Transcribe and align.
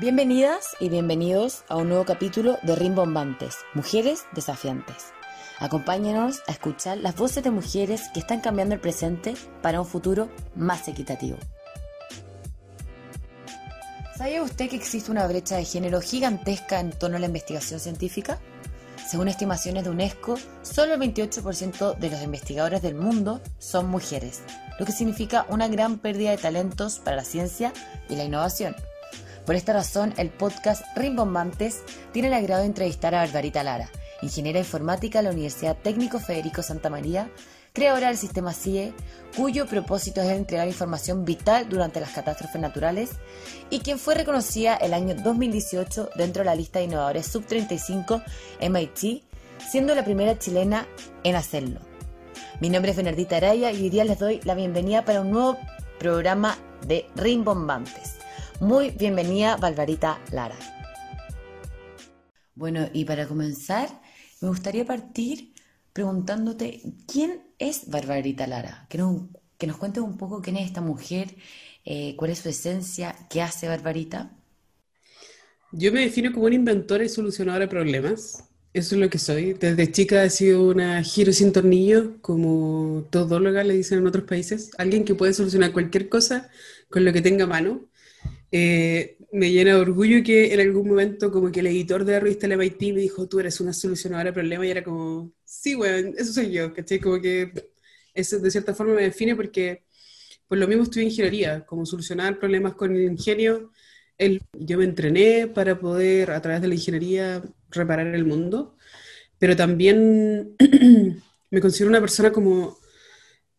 Bienvenidas 0.00 0.76
y 0.78 0.90
bienvenidos 0.90 1.64
a 1.66 1.74
un 1.74 1.88
nuevo 1.88 2.04
capítulo 2.04 2.56
de 2.62 2.76
Rimbombantes, 2.76 3.56
Mujeres 3.74 4.26
Desafiantes. 4.32 5.06
Acompáñenos 5.58 6.40
a 6.46 6.52
escuchar 6.52 6.98
las 6.98 7.16
voces 7.16 7.42
de 7.42 7.50
mujeres 7.50 8.02
que 8.14 8.20
están 8.20 8.40
cambiando 8.40 8.76
el 8.76 8.80
presente 8.80 9.34
para 9.60 9.80
un 9.80 9.86
futuro 9.88 10.28
más 10.54 10.86
equitativo. 10.86 11.36
¿Sabía 14.16 14.40
usted 14.44 14.70
que 14.70 14.76
existe 14.76 15.10
una 15.10 15.26
brecha 15.26 15.56
de 15.56 15.64
género 15.64 16.00
gigantesca 16.00 16.78
en 16.78 16.92
torno 16.92 17.16
a 17.16 17.20
la 17.20 17.26
investigación 17.26 17.80
científica? 17.80 18.38
Según 19.04 19.26
estimaciones 19.26 19.82
de 19.82 19.90
UNESCO, 19.90 20.36
solo 20.62 20.94
el 20.94 21.00
28% 21.00 21.98
de 21.98 22.10
los 22.10 22.22
investigadores 22.22 22.82
del 22.82 22.94
mundo 22.94 23.40
son 23.58 23.88
mujeres, 23.88 24.42
lo 24.78 24.86
que 24.86 24.92
significa 24.92 25.44
una 25.48 25.66
gran 25.66 25.98
pérdida 25.98 26.30
de 26.30 26.38
talentos 26.38 27.00
para 27.00 27.16
la 27.16 27.24
ciencia 27.24 27.72
y 28.08 28.14
la 28.14 28.22
innovación. 28.22 28.76
Por 29.48 29.56
esta 29.56 29.72
razón, 29.72 30.12
el 30.18 30.28
podcast 30.28 30.84
Rimbombantes 30.94 31.80
tiene 32.12 32.28
el 32.28 32.34
agrado 32.34 32.60
de 32.60 32.66
entrevistar 32.66 33.14
a 33.14 33.20
Barbarita 33.20 33.62
Lara, 33.62 33.88
ingeniera 34.20 34.58
informática 34.58 35.20
de 35.20 35.22
la 35.22 35.30
Universidad 35.30 35.74
Técnico 35.74 36.18
Federico 36.18 36.62
Santa 36.62 36.90
María, 36.90 37.30
creadora 37.72 38.08
del 38.08 38.18
sistema 38.18 38.52
CIE, 38.52 38.92
cuyo 39.34 39.64
propósito 39.64 40.20
es 40.20 40.28
entregar 40.28 40.68
información 40.68 41.24
vital 41.24 41.66
durante 41.66 41.98
las 41.98 42.10
catástrofes 42.10 42.60
naturales 42.60 43.12
y 43.70 43.78
quien 43.78 43.98
fue 43.98 44.16
reconocida 44.16 44.76
el 44.76 44.92
año 44.92 45.14
2018 45.14 46.10
dentro 46.16 46.42
de 46.42 46.50
la 46.50 46.54
lista 46.54 46.80
de 46.80 46.84
innovadores 46.84 47.26
sub-35 47.28 48.22
MIT, 48.68 49.22
siendo 49.66 49.94
la 49.94 50.04
primera 50.04 50.38
chilena 50.38 50.86
en 51.24 51.36
hacerlo. 51.36 51.80
Mi 52.60 52.68
nombre 52.68 52.90
es 52.90 52.98
Bernardita 52.98 53.38
Araya 53.38 53.72
y 53.72 53.84
hoy 53.84 53.88
día 53.88 54.04
les 54.04 54.18
doy 54.18 54.42
la 54.44 54.54
bienvenida 54.54 55.06
para 55.06 55.22
un 55.22 55.30
nuevo 55.30 55.56
programa 55.98 56.58
de 56.86 57.06
Rimbombantes. 57.16 58.17
Muy 58.60 58.90
bienvenida, 58.90 59.56
Barbarita 59.56 60.20
Lara. 60.32 60.58
Bueno, 62.56 62.88
y 62.92 63.04
para 63.04 63.28
comenzar, 63.28 63.88
me 64.40 64.48
gustaría 64.48 64.84
partir 64.84 65.52
preguntándote 65.92 66.82
quién 67.06 67.40
es 67.60 67.88
Barbarita 67.88 68.48
Lara. 68.48 68.86
Que 68.88 68.98
nos, 68.98 69.22
que 69.58 69.68
nos 69.68 69.76
cuentes 69.76 70.02
un 70.02 70.18
poco 70.18 70.42
quién 70.42 70.56
es 70.56 70.66
esta 70.66 70.80
mujer, 70.80 71.36
eh, 71.84 72.16
cuál 72.16 72.32
es 72.32 72.40
su 72.40 72.48
esencia, 72.48 73.14
qué 73.30 73.42
hace 73.42 73.68
Barbarita. 73.68 74.32
Yo 75.70 75.92
me 75.92 76.00
defino 76.00 76.32
como 76.32 76.46
una 76.46 76.56
inventora 76.56 77.04
y 77.04 77.08
solucionadora 77.08 77.66
de 77.66 77.70
problemas. 77.70 78.42
Eso 78.74 78.96
es 78.96 79.00
lo 79.00 79.08
que 79.08 79.20
soy. 79.20 79.52
Desde 79.52 79.92
chica 79.92 80.24
he 80.24 80.30
sido 80.30 80.68
una 80.68 81.00
giro 81.04 81.32
sin 81.32 81.52
tornillo, 81.52 82.20
como 82.22 83.06
todóloga 83.10 83.62
le 83.62 83.74
dicen 83.74 83.98
en 83.98 84.08
otros 84.08 84.24
países. 84.24 84.72
Alguien 84.78 85.04
que 85.04 85.14
puede 85.14 85.32
solucionar 85.32 85.72
cualquier 85.72 86.08
cosa 86.08 86.50
con 86.90 87.04
lo 87.04 87.12
que 87.12 87.22
tenga 87.22 87.44
a 87.44 87.46
mano. 87.48 87.88
Eh, 88.50 89.18
me 89.32 89.50
llena 89.52 89.74
de 89.74 89.80
orgullo 89.80 90.22
que 90.24 90.54
en 90.54 90.60
algún 90.60 90.88
momento 90.88 91.30
como 91.30 91.52
que 91.52 91.60
el 91.60 91.66
editor 91.66 92.04
de 92.04 92.12
la 92.12 92.20
revista 92.20 92.46
MIT 92.46 92.94
me 92.94 93.00
dijo, 93.00 93.28
tú 93.28 93.40
eres 93.40 93.60
una 93.60 93.72
solucionadora 93.72 94.30
de 94.30 94.34
problemas 94.34 94.66
y 94.66 94.70
era 94.70 94.82
como, 94.82 95.32
sí, 95.44 95.74
bueno, 95.74 96.12
eso 96.16 96.32
soy 96.32 96.50
yo, 96.50 96.72
¿cachai? 96.72 96.98
Como 96.98 97.20
que 97.20 97.52
eso 98.14 98.38
de 98.38 98.50
cierta 98.50 98.74
forma 98.74 98.94
me 98.94 99.02
define 99.02 99.36
porque 99.36 99.84
por 100.48 100.58
lo 100.58 100.66
mismo 100.66 100.84
estudié 100.84 101.06
ingeniería, 101.06 101.64
como 101.66 101.84
solucionar 101.84 102.38
problemas 102.38 102.74
con 102.74 102.96
el 102.96 103.02
ingenio. 103.02 103.70
El, 104.16 104.40
yo 104.52 104.78
me 104.78 104.84
entrené 104.84 105.46
para 105.46 105.78
poder 105.78 106.30
a 106.30 106.40
través 106.40 106.62
de 106.62 106.68
la 106.68 106.74
ingeniería 106.74 107.42
reparar 107.70 108.06
el 108.08 108.24
mundo, 108.24 108.76
pero 109.38 109.54
también 109.54 110.56
me 111.50 111.60
considero 111.60 111.90
una 111.90 112.00
persona 112.00 112.32
como 112.32 112.78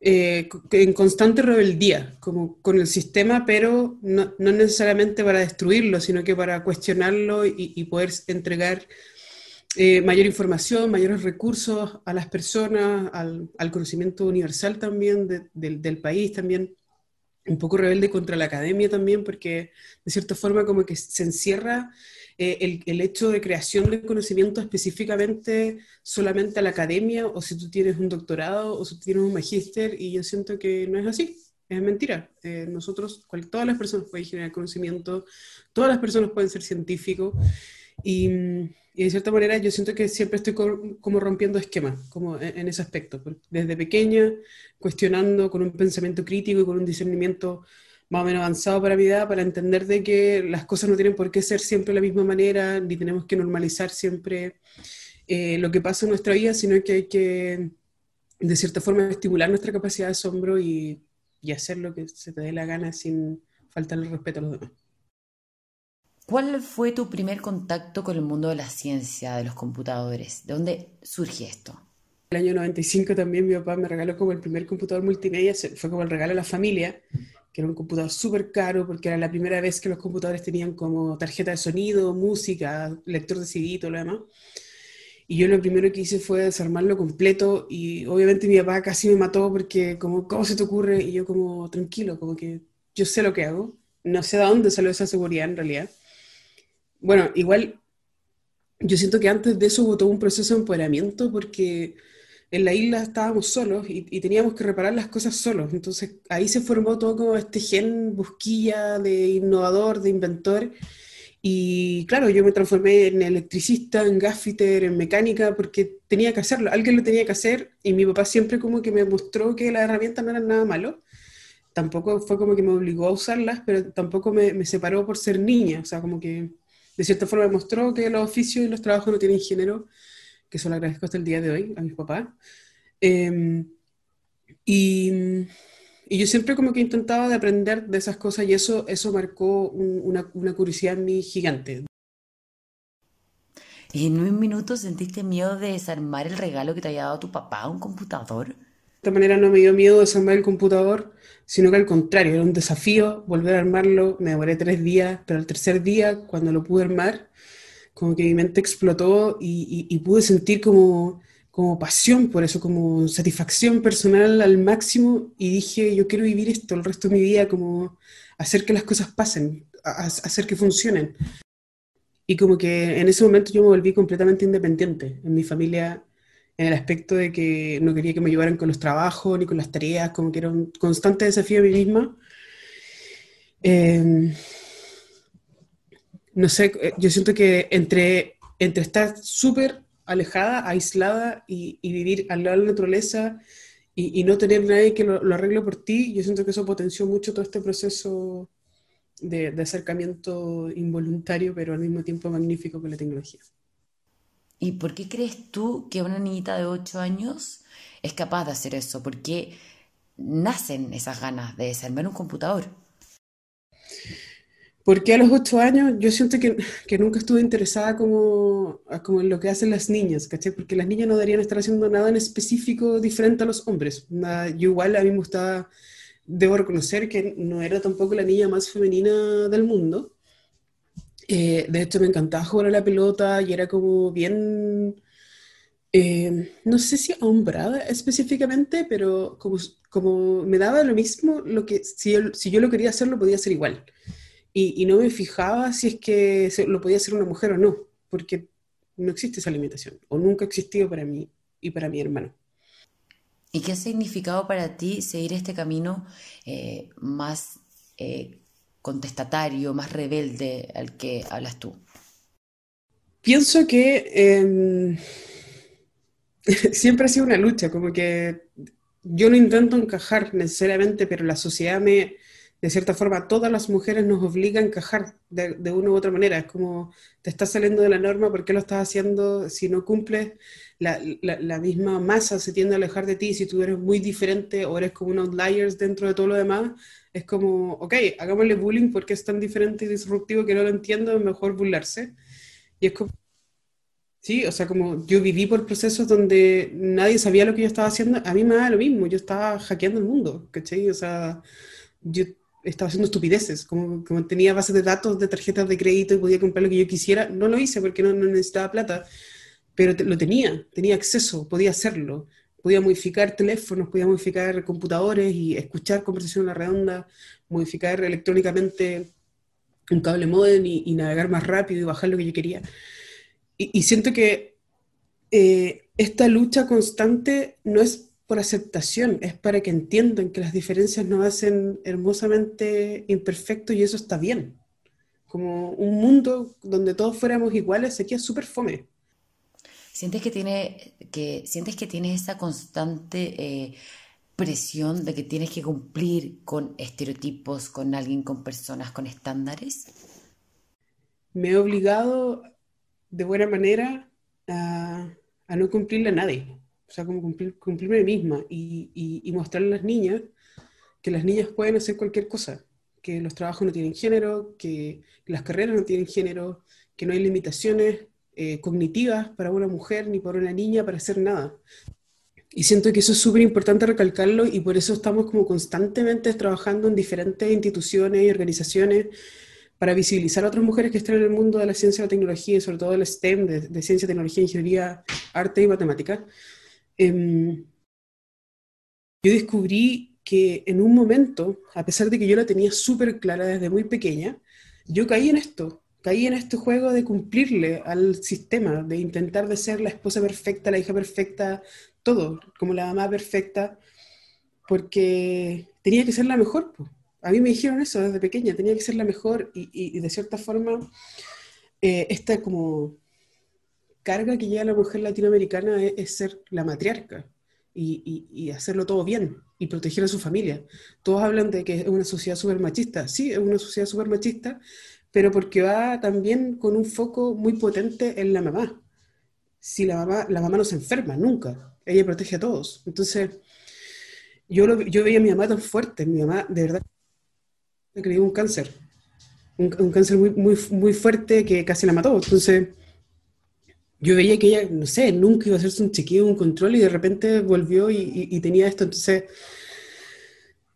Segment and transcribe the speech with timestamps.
[0.02, 6.24] eh, en constante rebeldía, como con el sistema, pero no, no, necesariamente para destruirlo, sino
[6.24, 8.88] que para cuestionarlo y, poder entregar
[9.76, 16.32] eh, mayor información, mayores recursos a las personas, al, conocimiento universal también de, del país,
[16.32, 16.76] también
[17.50, 19.72] un poco rebelde contra la academia también, porque
[20.06, 21.92] de cierta forma como que se encierra
[22.38, 27.70] eh, el, hecho de creación de conocimiento específicamente solamente a la academia, o si tú
[27.70, 31.38] tienes un doctorado, o si tienes un magíster, y yo siento que no es así,
[31.68, 32.32] es mentira.
[32.44, 35.26] Eh, nosotros, todas las personas pueden generar conocimiento,
[35.74, 37.34] todas las personas pueden ser científicos,
[38.04, 42.82] y, de cierta manera yo siento que siempre estoy como rompiendo esquemas, como en, ese
[42.82, 44.34] aspecto, desde pequeña,
[44.78, 47.64] cuestionando con un pensamiento crítico y con un discernimiento
[48.10, 51.16] más o menos avanzado para mi edad, para entender de que las cosas no tienen
[51.16, 54.56] por qué ser siempre de la misma manera, ni tenemos que normalizar siempre
[55.28, 57.70] eh, lo que pasa en nuestra vida, sino que hay que,
[58.40, 61.04] de cierta forma, estimular nuestra capacidad de asombro y,
[61.42, 64.89] y hacer lo que se te dé la gana sin faltarle respeto a los demás.
[66.30, 70.46] ¿Cuál fue tu primer contacto con el mundo de la ciencia, de los computadores?
[70.46, 71.82] ¿De dónde surge esto?
[72.30, 76.04] El año 95 también mi papá me regaló como el primer computador multimedia, fue como
[76.04, 77.02] el regalo a la familia
[77.52, 80.74] que era un computador súper caro porque era la primera vez que los computadores tenían
[80.74, 84.20] como tarjeta de sonido, música, lector de CD y todo lo demás.
[85.28, 89.16] Y yo lo primero que hice fue desarmarlo completo y obviamente mi papá casi me
[89.16, 91.02] mató porque como, ¿cómo se te ocurre?
[91.02, 92.62] Y yo como, tranquilo, como que
[92.94, 93.76] yo sé lo que hago.
[94.04, 95.90] No sé de dónde salió esa seguridad en realidad.
[97.00, 97.80] Bueno, igual
[98.80, 101.96] yo siento que antes de eso hubo todo un proceso de empoderamiento porque
[102.52, 105.74] en la isla estábamos solos y, teníamos que reparar las cosas solos.
[105.74, 110.72] Entonces ahí se formó todo como este gen busquilla de innovador, de inventor.
[111.42, 116.72] Y claro, yo me transformé en electricista, en gaffiter, en mecánica, porque tenía que hacerlo,
[116.72, 119.84] alguien lo tenía que hacer y mi papá siempre como que me mostró que las
[119.84, 121.02] herramientas no eran nada malo.
[121.74, 125.40] Tampoco fue como que me obligó a usarlas, pero tampoco me, me separó por ser
[125.40, 126.50] niña, o sea, como que
[127.00, 129.88] de cierta forma me mostró que los oficios y los trabajos no tienen género
[130.50, 132.28] que eso lo agradezco hasta el día de hoy a mis papás.
[133.00, 133.70] Em,
[134.66, 135.48] y,
[136.10, 139.70] y, yo siempre como que intentaba de aprender de esas cosas y eso, eso marcó
[139.70, 141.86] una, una curiosidad en mí gigante.
[143.94, 147.32] ¿Y en un minuto sentiste miedo de desarmar el regalo que te había dado tu
[147.32, 148.48] papá, un computador?
[148.48, 148.56] De
[148.98, 151.14] esta manera no me dio miedo desarmar el computador,
[151.50, 154.18] sino que al contrario, era un desafío volver a armarlo.
[154.20, 157.32] Me demoré tres días, pero el tercer día, cuando lo pude armar,
[157.96, 163.82] como que mi mente explotó y, pude sentir como, como pasión por eso, como satisfacción
[163.82, 167.98] personal al máximo y dije, yo quiero vivir esto el resto de mi vida, como
[168.38, 171.16] hacer que las cosas pasen, hacer que funcionen.
[172.28, 176.04] Y como que en ese momento yo me volví completamente independiente en mi familia,
[176.60, 179.56] en el aspecto de que no quería que me ayudaran con los trabajos ni con
[179.56, 182.18] las tareas, como que era un constante desafío a mí misma.
[183.64, 184.34] Eh,
[186.34, 192.44] no sé, eh, yo siento que entre, entre estar súper alejada, aislada y, vivir al
[192.44, 193.40] lado de la naturaleza
[193.96, 197.32] y, no tener nadie que lo, arregle por ti, yo siento que eso potenció mucho
[197.32, 198.50] todo este proceso
[199.22, 203.40] de, de acercamiento involuntario, pero al mismo tiempo magnífico con la tecnología.
[204.60, 207.62] ¿Y por qué crees tú que una niñita de 8 años
[208.04, 209.02] es capaz de hacer eso?
[209.02, 209.58] ¿Por qué
[210.18, 212.66] nacen esas ganas de desarmar un computador?
[214.84, 216.58] Porque a los 8 años yo siento que,
[216.98, 218.82] nunca estuve interesada como,
[219.22, 220.52] en lo que hacen las niñas, ¿cachai?
[220.52, 224.08] Porque las niñas no deberían estar haciendo nada en específico diferente a los hombres.
[224.10, 225.70] Yo igual a mí me gustaba,
[226.26, 230.16] debo reconocer que no era tampoco la niña más femenina del mundo,
[231.32, 235.00] eh, de hecho, me encantaba jugar a la pelota y era como bien,
[235.94, 239.58] eh, no sé si hombrada específicamente, pero como,
[239.92, 243.20] como me daba lo mismo, lo que, si, yo, si yo lo quería hacer, lo
[243.20, 243.86] podía hacer igual.
[244.54, 247.78] Y, no me fijaba si es que lo podía hacer una mujer o no,
[248.10, 248.48] porque
[248.98, 251.30] no existe esa limitación, o nunca ha para mí
[251.62, 252.34] y para mi hermano.
[253.52, 256.08] ¿Y qué ha significado para ti seguir este camino
[256.48, 257.60] eh, más
[258.82, 261.76] contestatario, más rebelde al que hablas tú?
[263.22, 264.98] Pienso que em,
[266.74, 268.48] siempre ha sido una lucha, como que
[269.04, 272.18] yo no intento encajar necesariamente, pero la sociedad me,
[272.62, 276.12] de cierta forma, todas las mujeres nos obliga a encajar de, de, una u otra
[276.12, 276.38] manera.
[276.38, 279.50] Es como, te estás saliendo de la norma, ¿por qué lo estás haciendo?
[279.50, 280.34] Si no cumples,
[280.80, 283.34] la, la, misma masa se tiende a alejar de ti.
[283.34, 286.72] Si tú eres muy diferente o eres como un outliers dentro de todo lo demás,
[287.14, 291.20] es como, ok, hagámosle bullying porque es tan diferente y disruptivo que no lo entiendo,
[291.20, 292.16] mejor burlarse.
[292.80, 293.12] Y es como,
[294.22, 297.88] sí, o sea, como yo viví por procesos donde nadie sabía lo que yo estaba
[297.88, 300.90] haciendo, a mí me da lo mismo, yo estaba hackeando el mundo, ¿cachai?
[300.90, 301.42] O sea,
[302.02, 302.26] yo
[302.64, 306.40] estaba haciendo estupideces, como, como tenía bases de datos de tarjetas de crédito y podía
[306.40, 309.06] comprar lo que yo quisiera, no lo hice porque no, no necesitaba plata,
[309.80, 312.28] pero lo tenía, tenía acceso, podía hacerlo
[312.62, 317.08] podía modificar teléfonos, podía modificar computadores y escuchar conversación en la redonda,
[317.48, 319.08] modificar electrónicamente
[319.92, 322.62] un cable modem y, navegar más rápido y bajar lo que yo quería.
[323.58, 324.58] Y, siento que
[325.32, 331.06] eh, esta lucha constante no es por aceptación, es para que entiendan que las diferencias
[331.06, 334.60] nos hacen hermosamente imperfectos y eso está bien.
[335.28, 338.86] Como un mundo donde todos fuéramos iguales sería súper fome.
[340.00, 343.76] ¿Sientes que, tiene, que, ¿sientes que tienes esa constante eh,
[344.38, 349.88] presión de que tienes que cumplir con estereotipos, con alguien, con personas, con estándares?
[351.34, 352.44] Me he obligado
[353.10, 354.10] de buena manera
[354.48, 355.10] a,
[355.50, 356.48] no cumplirle a nadie.
[356.88, 360.22] O sea, como cumplir, cumplirme misma y mostrarle a las niñas
[361.02, 362.64] que las niñas pueden hacer cualquier cosa,
[363.02, 366.64] que los trabajos no tienen género, que las carreras no tienen género,
[366.96, 371.18] que no hay limitaciones eh, cognitivas para una mujer ni para una niña para hacer
[371.18, 371.56] nada.
[372.52, 376.88] Y siento que eso es súper importante recalcarlo y por eso estamos como constantemente trabajando
[376.88, 379.08] en diferentes instituciones y organizaciones
[379.78, 382.10] para visibilizar a otras mujeres que están en el mundo de la ciencia y la
[382.10, 385.04] tecnología y sobre todo del STEM, de, ciencia, tecnología, ingeniería,
[385.34, 386.26] arte y matemática.
[386.98, 387.66] Em,
[389.24, 393.46] yo descubrí que en un momento, a pesar de que yo la tenía súper clara
[393.46, 394.38] desde muy pequeña,
[394.86, 399.58] yo caí en esto, caí en este juego de cumplirle al sistema, de intentar de
[399.58, 401.62] ser la esposa perfecta, la hija perfecta,
[402.04, 403.78] todo, como la mamá perfecta,
[404.68, 406.74] porque tenía que ser la mejor.
[407.22, 410.38] A mí me dijeron eso desde pequeña, tenía que ser la mejor y, de cierta
[410.38, 410.90] forma
[411.82, 412.96] eh, esta como
[414.04, 417.26] carga que lleva la mujer latinoamericana es, ser la matriarca
[417.74, 420.64] y, y, hacerlo todo bien y proteger a su familia.
[421.04, 423.08] Todos hablan de que es una sociedad súper machista.
[423.08, 424.60] Sí, es una sociedad súper machista,
[425.12, 428.82] pero porque va también con un foco muy potente en la mamá.
[429.60, 431.76] Si la mamá, la mamá no se enferma, nunca.
[431.86, 432.84] Ella protege a todos.
[432.86, 433.32] Entonces,
[434.48, 436.82] yo, yo veía a mi mamá tan fuerte, mi mamá de verdad
[437.94, 438.72] me creó un cáncer,
[439.58, 442.16] un, cáncer muy, muy, muy fuerte que casi la mató.
[442.16, 442.70] Entonces,
[444.00, 446.80] yo veía que ella, no sé, nunca iba a hacerse un chequeo, un control y
[446.80, 448.86] de repente volvió y, tenía esto.
[448.86, 449.26] Entonces,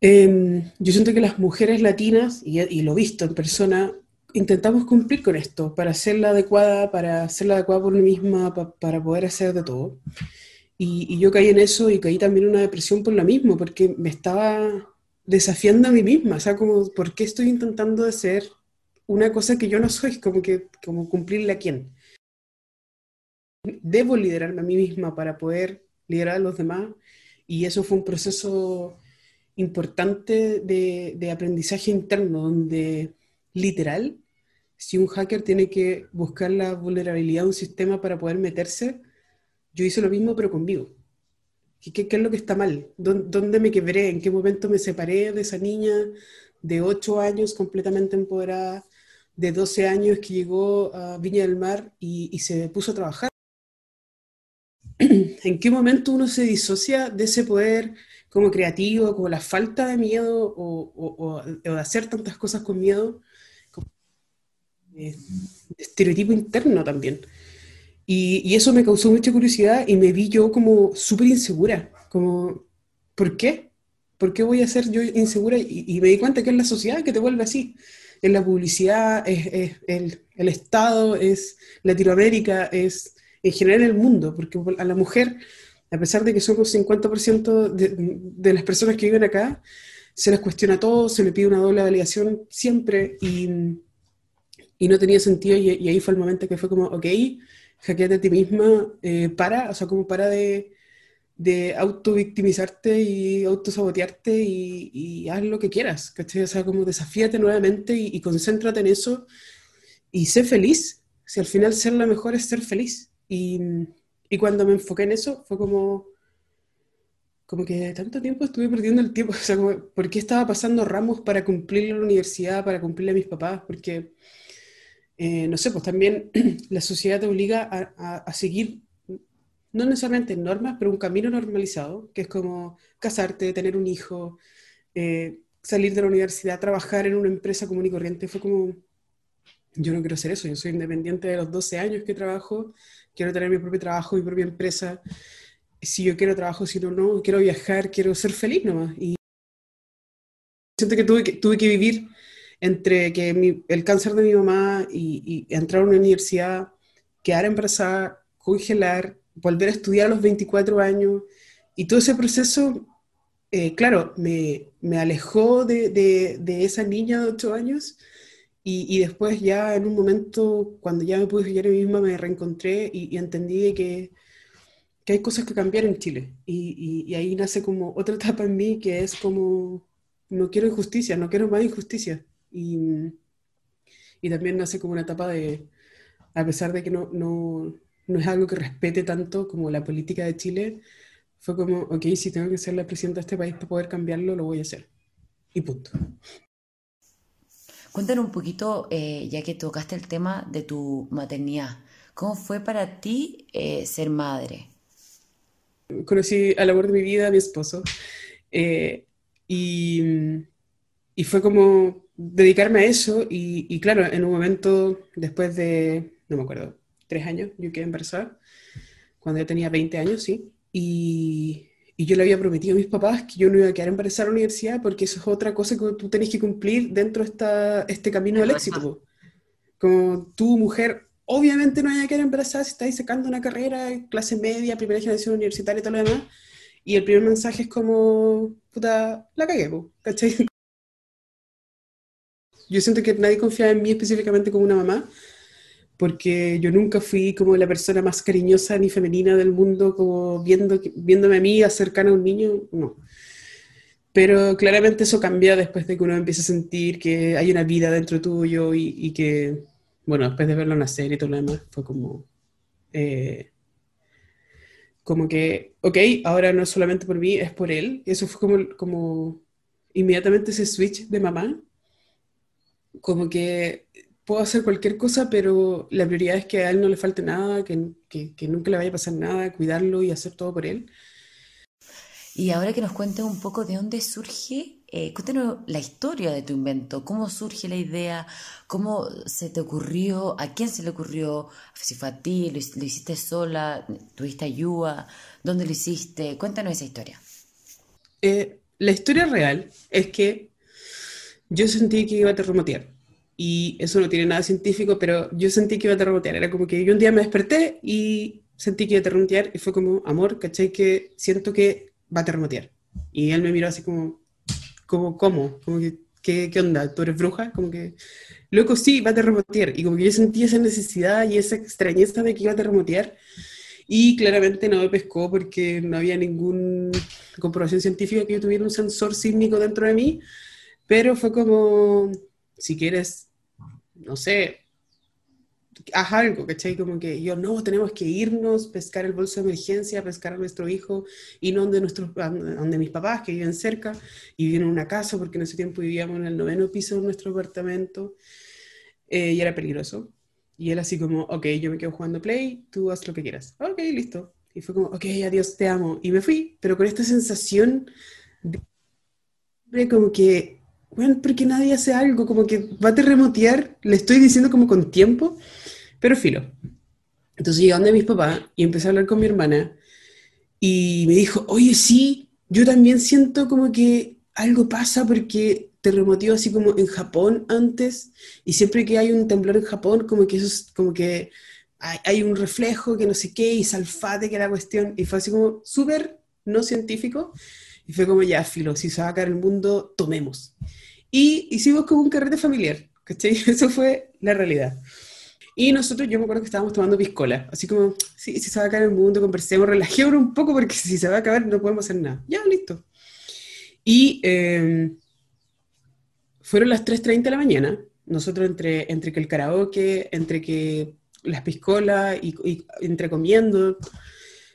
[0.02, 3.94] eh, yo siento que las mujeres latinas, y lo he visto en persona,
[4.34, 9.26] intentamos cumplir con esto, para hacerla adecuada, para hacerla adecuada por mí misma, para poder
[9.26, 10.00] hacer de todo.
[10.78, 13.96] Y, yo caí en eso y caí también en una depresión por lo mismo, porque
[13.98, 14.90] me estaba
[15.26, 18.44] desafiando a mí misma, o sea, como, ¿por qué estoy intentando ser
[19.08, 20.20] una cosa que yo no soy?
[20.20, 21.92] Como que, como cumplirle a quién.
[23.64, 26.90] Debo liderarme a mí misma para poder liderar a los demás,
[27.48, 28.98] y eso fue un proceso
[29.56, 33.14] importante de, de aprendizaje interno, donde
[33.54, 34.18] literal
[34.88, 39.02] si un hacker tiene que buscar la vulnerabilidad de un sistema para poder meterse,
[39.74, 40.94] yo hice lo mismo pero conmigo.
[41.82, 42.88] ¿Qué, qué, es lo que está mal?
[42.98, 44.10] ¿Dónde, me quebré?
[44.10, 45.94] ¿En qué momento me separé de esa niña
[46.62, 48.86] de 8 años completamente empoderada,
[49.36, 53.30] de 12 años que llegó a Viña del Mar y se puso a trabajar?
[55.00, 57.96] ¿En qué momento uno se disocia de ese poder
[58.30, 63.22] como creativo, como la falta de miedo o, de hacer tantas cosas con miedo,
[65.78, 67.22] estereotipo interno también.
[68.06, 72.66] Y, eso me causó mucha curiosidad y me vi yo como súper insegura, como,
[73.16, 73.72] ¿por qué?
[74.18, 75.58] ¿Por qué voy a ser yo insegura?
[75.58, 77.76] Y, me di cuenta que es la sociedad que te vuelve así.
[78.22, 84.60] Es la publicidad, es, el, el, Estado, es Latinoamérica, es en general el mundo, porque
[84.78, 85.38] a la mujer
[85.94, 89.62] a pesar de que somos 50% de, de, las personas que viven acá,
[90.16, 93.48] se les cuestiona todo, se le pide una doble validación siempre y,
[94.84, 97.06] y no tenía sentido y, ahí fue el momento que fue como, ok,
[97.80, 100.74] hackeate a ti misma, eh, para, o sea, como para de,
[101.38, 106.42] de auto-victimizarte y autosabotearte y, y haz lo que quieras, ¿cachai?
[106.42, 109.26] O sea, como desafíate nuevamente y, y concéntrate en eso
[110.12, 113.10] y sé feliz, si al final ser la mejor es ser feliz.
[113.30, 113.62] Y,
[114.30, 116.08] y cuando me enfoqué en eso, fue como,
[117.46, 119.32] como que tanto tiempo estuve perdiendo el tiempo.
[119.38, 123.16] O sea, como, ¿por qué estaba pasando ramos para cumplir la universidad, para cumplirle a
[123.16, 123.62] mis papás?
[123.66, 124.12] Porque,
[125.18, 126.32] eh, no sé, pues también
[126.70, 128.82] la sociedad te obliga a, a, seguir,
[129.72, 134.40] no necesariamente normas, pero un camino normalizado, que es como casarte, tener un hijo,
[134.96, 138.28] eh, salir de la universidad, trabajar en una empresa común y corriente.
[138.28, 138.76] Fue como,
[139.76, 142.74] yo no quiero hacer eso, yo soy independiente de los 12 años que trabajo
[143.16, 145.02] quiero tener mi propio trabajo, mi propia empresa.
[145.82, 148.96] Si yo quiero trabajo, si no, no, quiero viajar, quiero ser feliz nomás.
[148.98, 149.16] Y
[150.78, 152.08] siento que tuve que, tuve que vivir
[152.64, 156.70] entre que el cáncer de mi mamá y, entrar a una universidad,
[157.22, 161.24] quedar embarazada, congelar, volver a estudiar a los 24 años.
[161.76, 162.88] Y todo ese proceso,
[163.52, 167.98] eh, claro, me, me alejó de, de, de, esa niña de 8 años,
[168.64, 172.18] y, después ya en un momento, cuando ya me pude pillar a mí misma, me
[172.18, 174.12] reencontré y, entendí que,
[175.06, 176.34] que, hay cosas que cambiar en Chile.
[176.46, 179.86] Y, y, ahí nace como otra etapa en mí que es como,
[180.30, 182.26] no quiero injusticia, no quiero más injusticia.
[182.54, 183.14] Y,
[184.22, 185.68] y también nace como una etapa de,
[186.34, 187.74] a pesar de que no, no,
[188.08, 190.82] no es algo que respete tanto como la política de Chile,
[191.40, 194.36] fue como, ok, si tengo que ser la presidenta de este país para poder cambiarlo,
[194.36, 194.88] lo voy a hacer.
[195.54, 195.92] Y punto.
[197.92, 201.80] Cuéntanos un poquito, eh, ya que tocaste el tema de tu maternidad.
[202.14, 204.70] ¿Cómo fue para ti eh, ser madre?
[206.06, 207.84] Conocí al amor de mi vida, a mi esposo,
[208.52, 209.06] eh,
[209.48, 210.02] y,
[211.16, 213.24] y, fue como dedicarme a eso.
[213.30, 216.78] Y, y, claro, en un momento, después de, no me acuerdo,
[217.08, 218.40] tres años, yo quedé embarazada,
[219.20, 220.52] cuando yo tenía 20 años, sí.
[220.72, 223.90] Y, y yo le había prometido a mis papás que yo no iba a quedar
[223.90, 227.24] embarazada a la universidad porque eso es otra cosa que tú tenés que cumplir dentro
[227.24, 229.02] de esta, este camino del éxito.
[229.78, 234.38] Como tu mujer, obviamente no vaya a quedar embarazada si estás sacando una carrera, clase
[234.38, 236.24] media, primera generación universitaria y todo lo demás.
[236.84, 240.48] Y el primer mensaje es como, puta, la cagué, ¿cachai?
[242.70, 245.10] Yo siento que nadie confía en mí específicamente como una mamá,
[245.98, 250.82] porque yo nunca fui como la persona más cariñosa ni femenina del mundo, como viendo,
[250.96, 252.98] viéndome a mí cercana a un niño, no.
[254.12, 257.90] Pero claramente eso cambia después de que uno empieza a sentir que hay una vida
[257.92, 259.64] dentro tuyo y, y que,
[260.06, 262.26] bueno, después de verlo nacer y todo lo demás, fue como,
[262.94, 263.52] eh,
[265.04, 268.04] como que, ok, ahora no es solamente por mí, es por él.
[268.06, 269.42] Eso fue como, como
[269.94, 271.60] inmediatamente ese switch de mamá,
[273.02, 273.88] como que
[274.26, 277.64] puedo hacer cualquier cosa, pero la prioridad es que a él no le falte nada,
[277.64, 280.90] que, que, nunca le vaya a pasar nada, cuidarlo y hacer todo por él.
[282.36, 286.42] Y ahora que nos cuentes un poco de dónde surge, eh, cuéntanos la historia de
[286.42, 288.26] tu invento, cómo surge la idea,
[288.66, 293.16] cómo se te ocurrió, a quién se le ocurrió, si fue a ti, lo, hiciste
[293.16, 293.86] sola,
[294.16, 295.08] tuviste ayuda,
[295.44, 297.20] dónde lo hiciste, cuéntanos esa historia.
[298.22, 300.53] Eh, la historia real es que
[301.54, 302.94] yo sentí que iba a terremotear
[303.38, 306.36] y eso no tiene nada científico, pero yo sentí que iba a terremotear.
[306.36, 309.58] Era como que yo un día me desperté y sentí que iba a terremotear y
[309.58, 310.72] fue como, amor, ¿cachai?
[310.72, 312.72] Que siento que va a terremotear.
[313.12, 314.22] Y él me miró así como,
[314.86, 315.60] como ¿cómo?
[315.66, 316.94] Como que, ¿qué, ¿qué onda?
[316.94, 317.52] ¿Tú eres bruja?
[317.52, 317.96] Como que,
[318.52, 319.78] loco, sí, va a terremotear.
[319.78, 323.16] Y como que yo sentí esa necesidad y esa extrañeza de que iba a terremotear.
[323.88, 326.92] Y claramente no me pescó porque no había ninguna
[327.40, 330.20] comprobación científica que yo tuviera un sensor sísmico dentro de mí.
[330.88, 332.12] Pero fue como,
[332.58, 333.30] si quieres,
[333.96, 334.64] no sé,
[335.94, 336.76] haz algo, ¿cachai?
[336.76, 340.68] Como que yo, no, tenemos que irnos, pescar el bolso de emergencia, pescar a nuestro
[340.68, 341.06] hijo,
[341.40, 343.94] y no donde, nuestros, donde mis papás, que viven cerca,
[344.38, 347.02] y viven en una casa, porque en ese tiempo vivíamos en el noveno piso de
[347.02, 348.16] nuestro apartamento,
[349.08, 350.10] eh, y era peligroso.
[350.58, 353.56] Y él así como, ok, yo me quedo jugando Play, tú haz lo que quieras.
[353.60, 354.34] Ok, listo.
[354.54, 356.00] Y fue como, ok, adiós, te amo.
[356.04, 357.90] Y me fui, pero con esta sensación
[359.66, 360.63] de como que,
[360.96, 364.92] bueno, porque nadie hace algo, como que va a terremotear, le estoy diciendo como con
[364.92, 365.38] tiempo,
[366.00, 366.44] pero filo.
[367.36, 369.76] Entonces llegué donde mis papás y empecé a hablar con mi hermana
[370.60, 376.52] y me dijo, oye, sí, yo también siento como que algo pasa porque terremoteó así
[376.52, 378.12] como en Japón antes
[378.46, 381.32] y siempre que hay un temblor en Japón como que eso es como que
[381.80, 385.32] hay, un reflejo que no sé qué y salfate que la cuestión y fue así
[385.32, 387.34] como súper no científico
[387.88, 390.56] y fue como ya filo, si se va a caer el mundo, tomemos.
[391.12, 393.32] Y hicimos como un carrete familiar, ¿cachai?
[393.48, 394.78] Eso fue la realidad.
[395.56, 398.66] Y nosotros, yo me acuerdo que estábamos tomando piscola, así como, sí, si se va
[398.66, 401.62] a caer el mundo, conversemos, relajémonos un poco porque si se va a acabar no
[401.62, 402.24] podemos hacer nada.
[402.28, 402.84] Ya, listo.
[403.84, 404.98] Y em,
[406.42, 411.42] fueron las 3.30 de la mañana, nosotros entre, entre que el karaoke, entre que las
[411.42, 413.78] piscolas y, y, entre comiendo,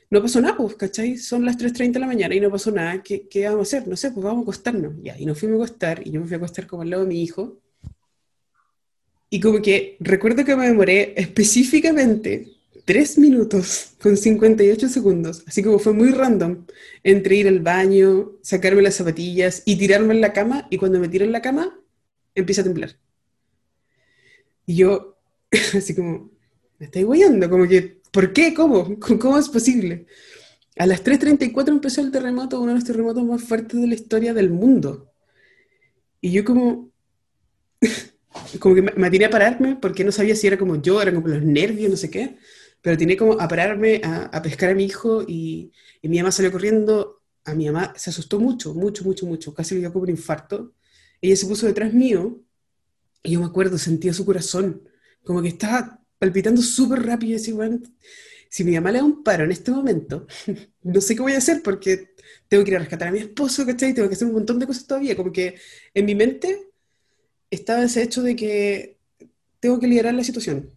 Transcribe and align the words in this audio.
no 0.09 0.21
pasó 0.21 0.41
nada, 0.41 0.57
pues, 0.57 0.75
¿cachai? 0.75 1.17
Son 1.17 1.45
las 1.45 1.57
3.30 1.57 1.93
de 1.93 1.99
la 1.99 2.07
mañana 2.07 2.35
y 2.35 2.39
no 2.39 2.49
pasó 2.49 2.71
nada, 2.71 3.01
¿Qué, 3.03 3.27
¿qué, 3.27 3.47
vamos 3.47 3.73
a 3.73 3.77
hacer? 3.77 3.87
No 3.87 3.95
sé, 3.95 4.11
pues 4.11 4.23
vamos 4.23 4.39
a 4.39 4.43
acostarnos. 4.43 4.93
Ya, 5.03 5.17
y 5.19 5.25
nos 5.25 5.39
fuimos 5.39 5.61
a 5.61 5.63
acostar 5.65 6.05
y 6.05 6.11
yo 6.11 6.21
me 6.21 6.27
fui 6.27 6.35
a 6.35 6.37
acostar 6.37 6.67
como 6.67 6.81
al 6.81 6.89
lado 6.89 7.03
de 7.03 7.09
mi 7.09 7.21
hijo 7.21 7.59
y 9.29 9.39
como 9.39 9.61
que 9.61 9.97
recuerdo 9.99 10.43
que 10.43 10.55
me 10.55 10.67
demoré 10.67 11.13
específicamente 11.15 12.51
3 12.85 13.19
minutos 13.19 13.91
con 14.01 14.17
58 14.17 14.89
segundos, 14.89 15.43
así 15.47 15.61
como 15.61 15.77
fue 15.77 15.93
muy 15.93 16.09
random, 16.09 16.65
entre 17.03 17.35
ir 17.35 17.47
al 17.47 17.59
baño, 17.59 18.31
sacarme 18.41 18.81
las 18.81 18.95
zapatillas 18.95 19.61
y 19.65 19.75
tirarme 19.77 20.15
en 20.15 20.21
la 20.21 20.33
cama, 20.33 20.67
y 20.71 20.77
cuando 20.77 20.99
me 20.99 21.09
tiro 21.09 21.25
en 21.25 21.31
la 21.31 21.41
cama, 21.41 21.79
empieza 22.33 22.61
a 22.61 22.63
temblar. 22.63 22.97
Y 24.65 24.75
yo, 24.77 25.19
así 25.75 25.95
como, 25.95 26.31
me 26.79 26.87
estoy 26.87 27.03
guayando, 27.03 27.49
como 27.49 27.67
que, 27.67 27.98
¿por 28.11 28.33
qué? 28.33 28.53
¿Cómo? 28.53 28.97
¿Cómo 28.99 29.37
es 29.37 29.49
posible? 29.49 30.05
A 30.77 30.85
las 30.85 31.03
3.34 31.03 31.67
empezó 31.69 32.01
el 32.01 32.11
terremoto, 32.11 32.59
uno 32.59 32.69
de 32.69 32.75
los 32.75 32.85
terremotos 32.85 33.23
más 33.25 33.43
fuertes 33.43 33.81
de 33.81 33.87
la 33.87 33.95
historia 33.95 34.33
del 34.33 34.49
mundo. 34.49 35.11
Y 36.21 36.31
yo 36.31 36.45
como, 36.45 36.91
como 38.59 38.75
que 38.75 38.81
me, 38.81 39.07
atiné 39.07 39.25
a 39.25 39.29
pararme 39.29 39.75
porque 39.75 40.03
no 40.03 40.11
sabía 40.11 40.35
si 40.35 40.47
era 40.47 40.57
como 40.57 40.81
yo, 40.81 41.01
era 41.01 41.13
como 41.13 41.27
los 41.27 41.43
nervios, 41.43 41.91
no 41.91 41.97
sé 41.97 42.09
qué, 42.09 42.37
pero 42.81 42.97
tenía 42.97 43.17
como 43.17 43.33
a 43.33 43.47
pararme 43.47 44.01
a, 44.03 44.41
pescar 44.41 44.69
a 44.69 44.73
mi 44.73 44.85
hijo 44.85 45.23
y, 45.27 45.71
mi 46.01 46.17
mamá 46.17 46.31
salió 46.31 46.51
corriendo, 46.51 47.21
a 47.43 47.53
mi 47.53 47.65
mamá 47.65 47.93
se 47.97 48.09
asustó 48.09 48.39
mucho, 48.39 48.73
mucho, 48.73 49.03
mucho, 49.03 49.25
mucho, 49.25 49.53
casi 49.53 49.75
le 49.75 49.81
dio 49.81 49.91
como 49.91 50.03
un 50.03 50.11
infarto. 50.11 50.73
Ella 51.21 51.35
se 51.35 51.45
puso 51.45 51.65
detrás 51.65 51.93
mío 51.93 52.41
y 53.21 53.31
yo 53.31 53.41
me 53.41 53.47
acuerdo, 53.47 53.77
sentía 53.77 54.13
su 54.13 54.25
corazón, 54.25 54.87
como 55.25 55.41
que 55.41 55.49
estaba 55.49 55.98
palpitando 56.19 56.61
súper 56.61 57.03
rápido 57.03 57.31
y 57.31 57.33
decía, 57.35 57.55
bueno, 57.55 57.79
si 58.49 58.63
mi 58.63 58.73
mamá 58.73 58.91
le 58.91 58.99
da 58.99 59.03
un 59.05 59.23
paro 59.23 59.45
en 59.45 59.51
este 59.51 59.71
momento, 59.71 60.27
no 60.83 61.01
sé 61.01 61.15
qué 61.15 61.21
voy 61.21 61.33
a 61.33 61.37
hacer 61.37 61.61
porque 61.63 62.13
tengo 62.47 62.63
que 62.63 62.71
ir 62.71 62.77
a 62.77 62.79
rescatar 62.79 63.07
a 63.07 63.11
mi 63.11 63.19
esposo, 63.19 63.65
¿cachai? 63.65 63.93
Tengo 63.93 64.09
que 64.09 64.15
hacer 64.15 64.27
un 64.27 64.33
montón 64.33 64.59
de 64.59 64.67
cosas 64.67 64.85
todavía, 64.85 65.15
como 65.15 65.31
que 65.31 65.55
en 65.93 66.05
mi 66.05 66.15
mente 66.15 66.67
estaba 67.49 67.83
ese 67.83 68.03
hecho 68.03 68.21
de 68.23 68.35
que 68.35 68.97
tengo 69.59 69.79
que 69.79 69.87
liderar 69.87 70.13
la 70.13 70.23
situación, 70.23 70.71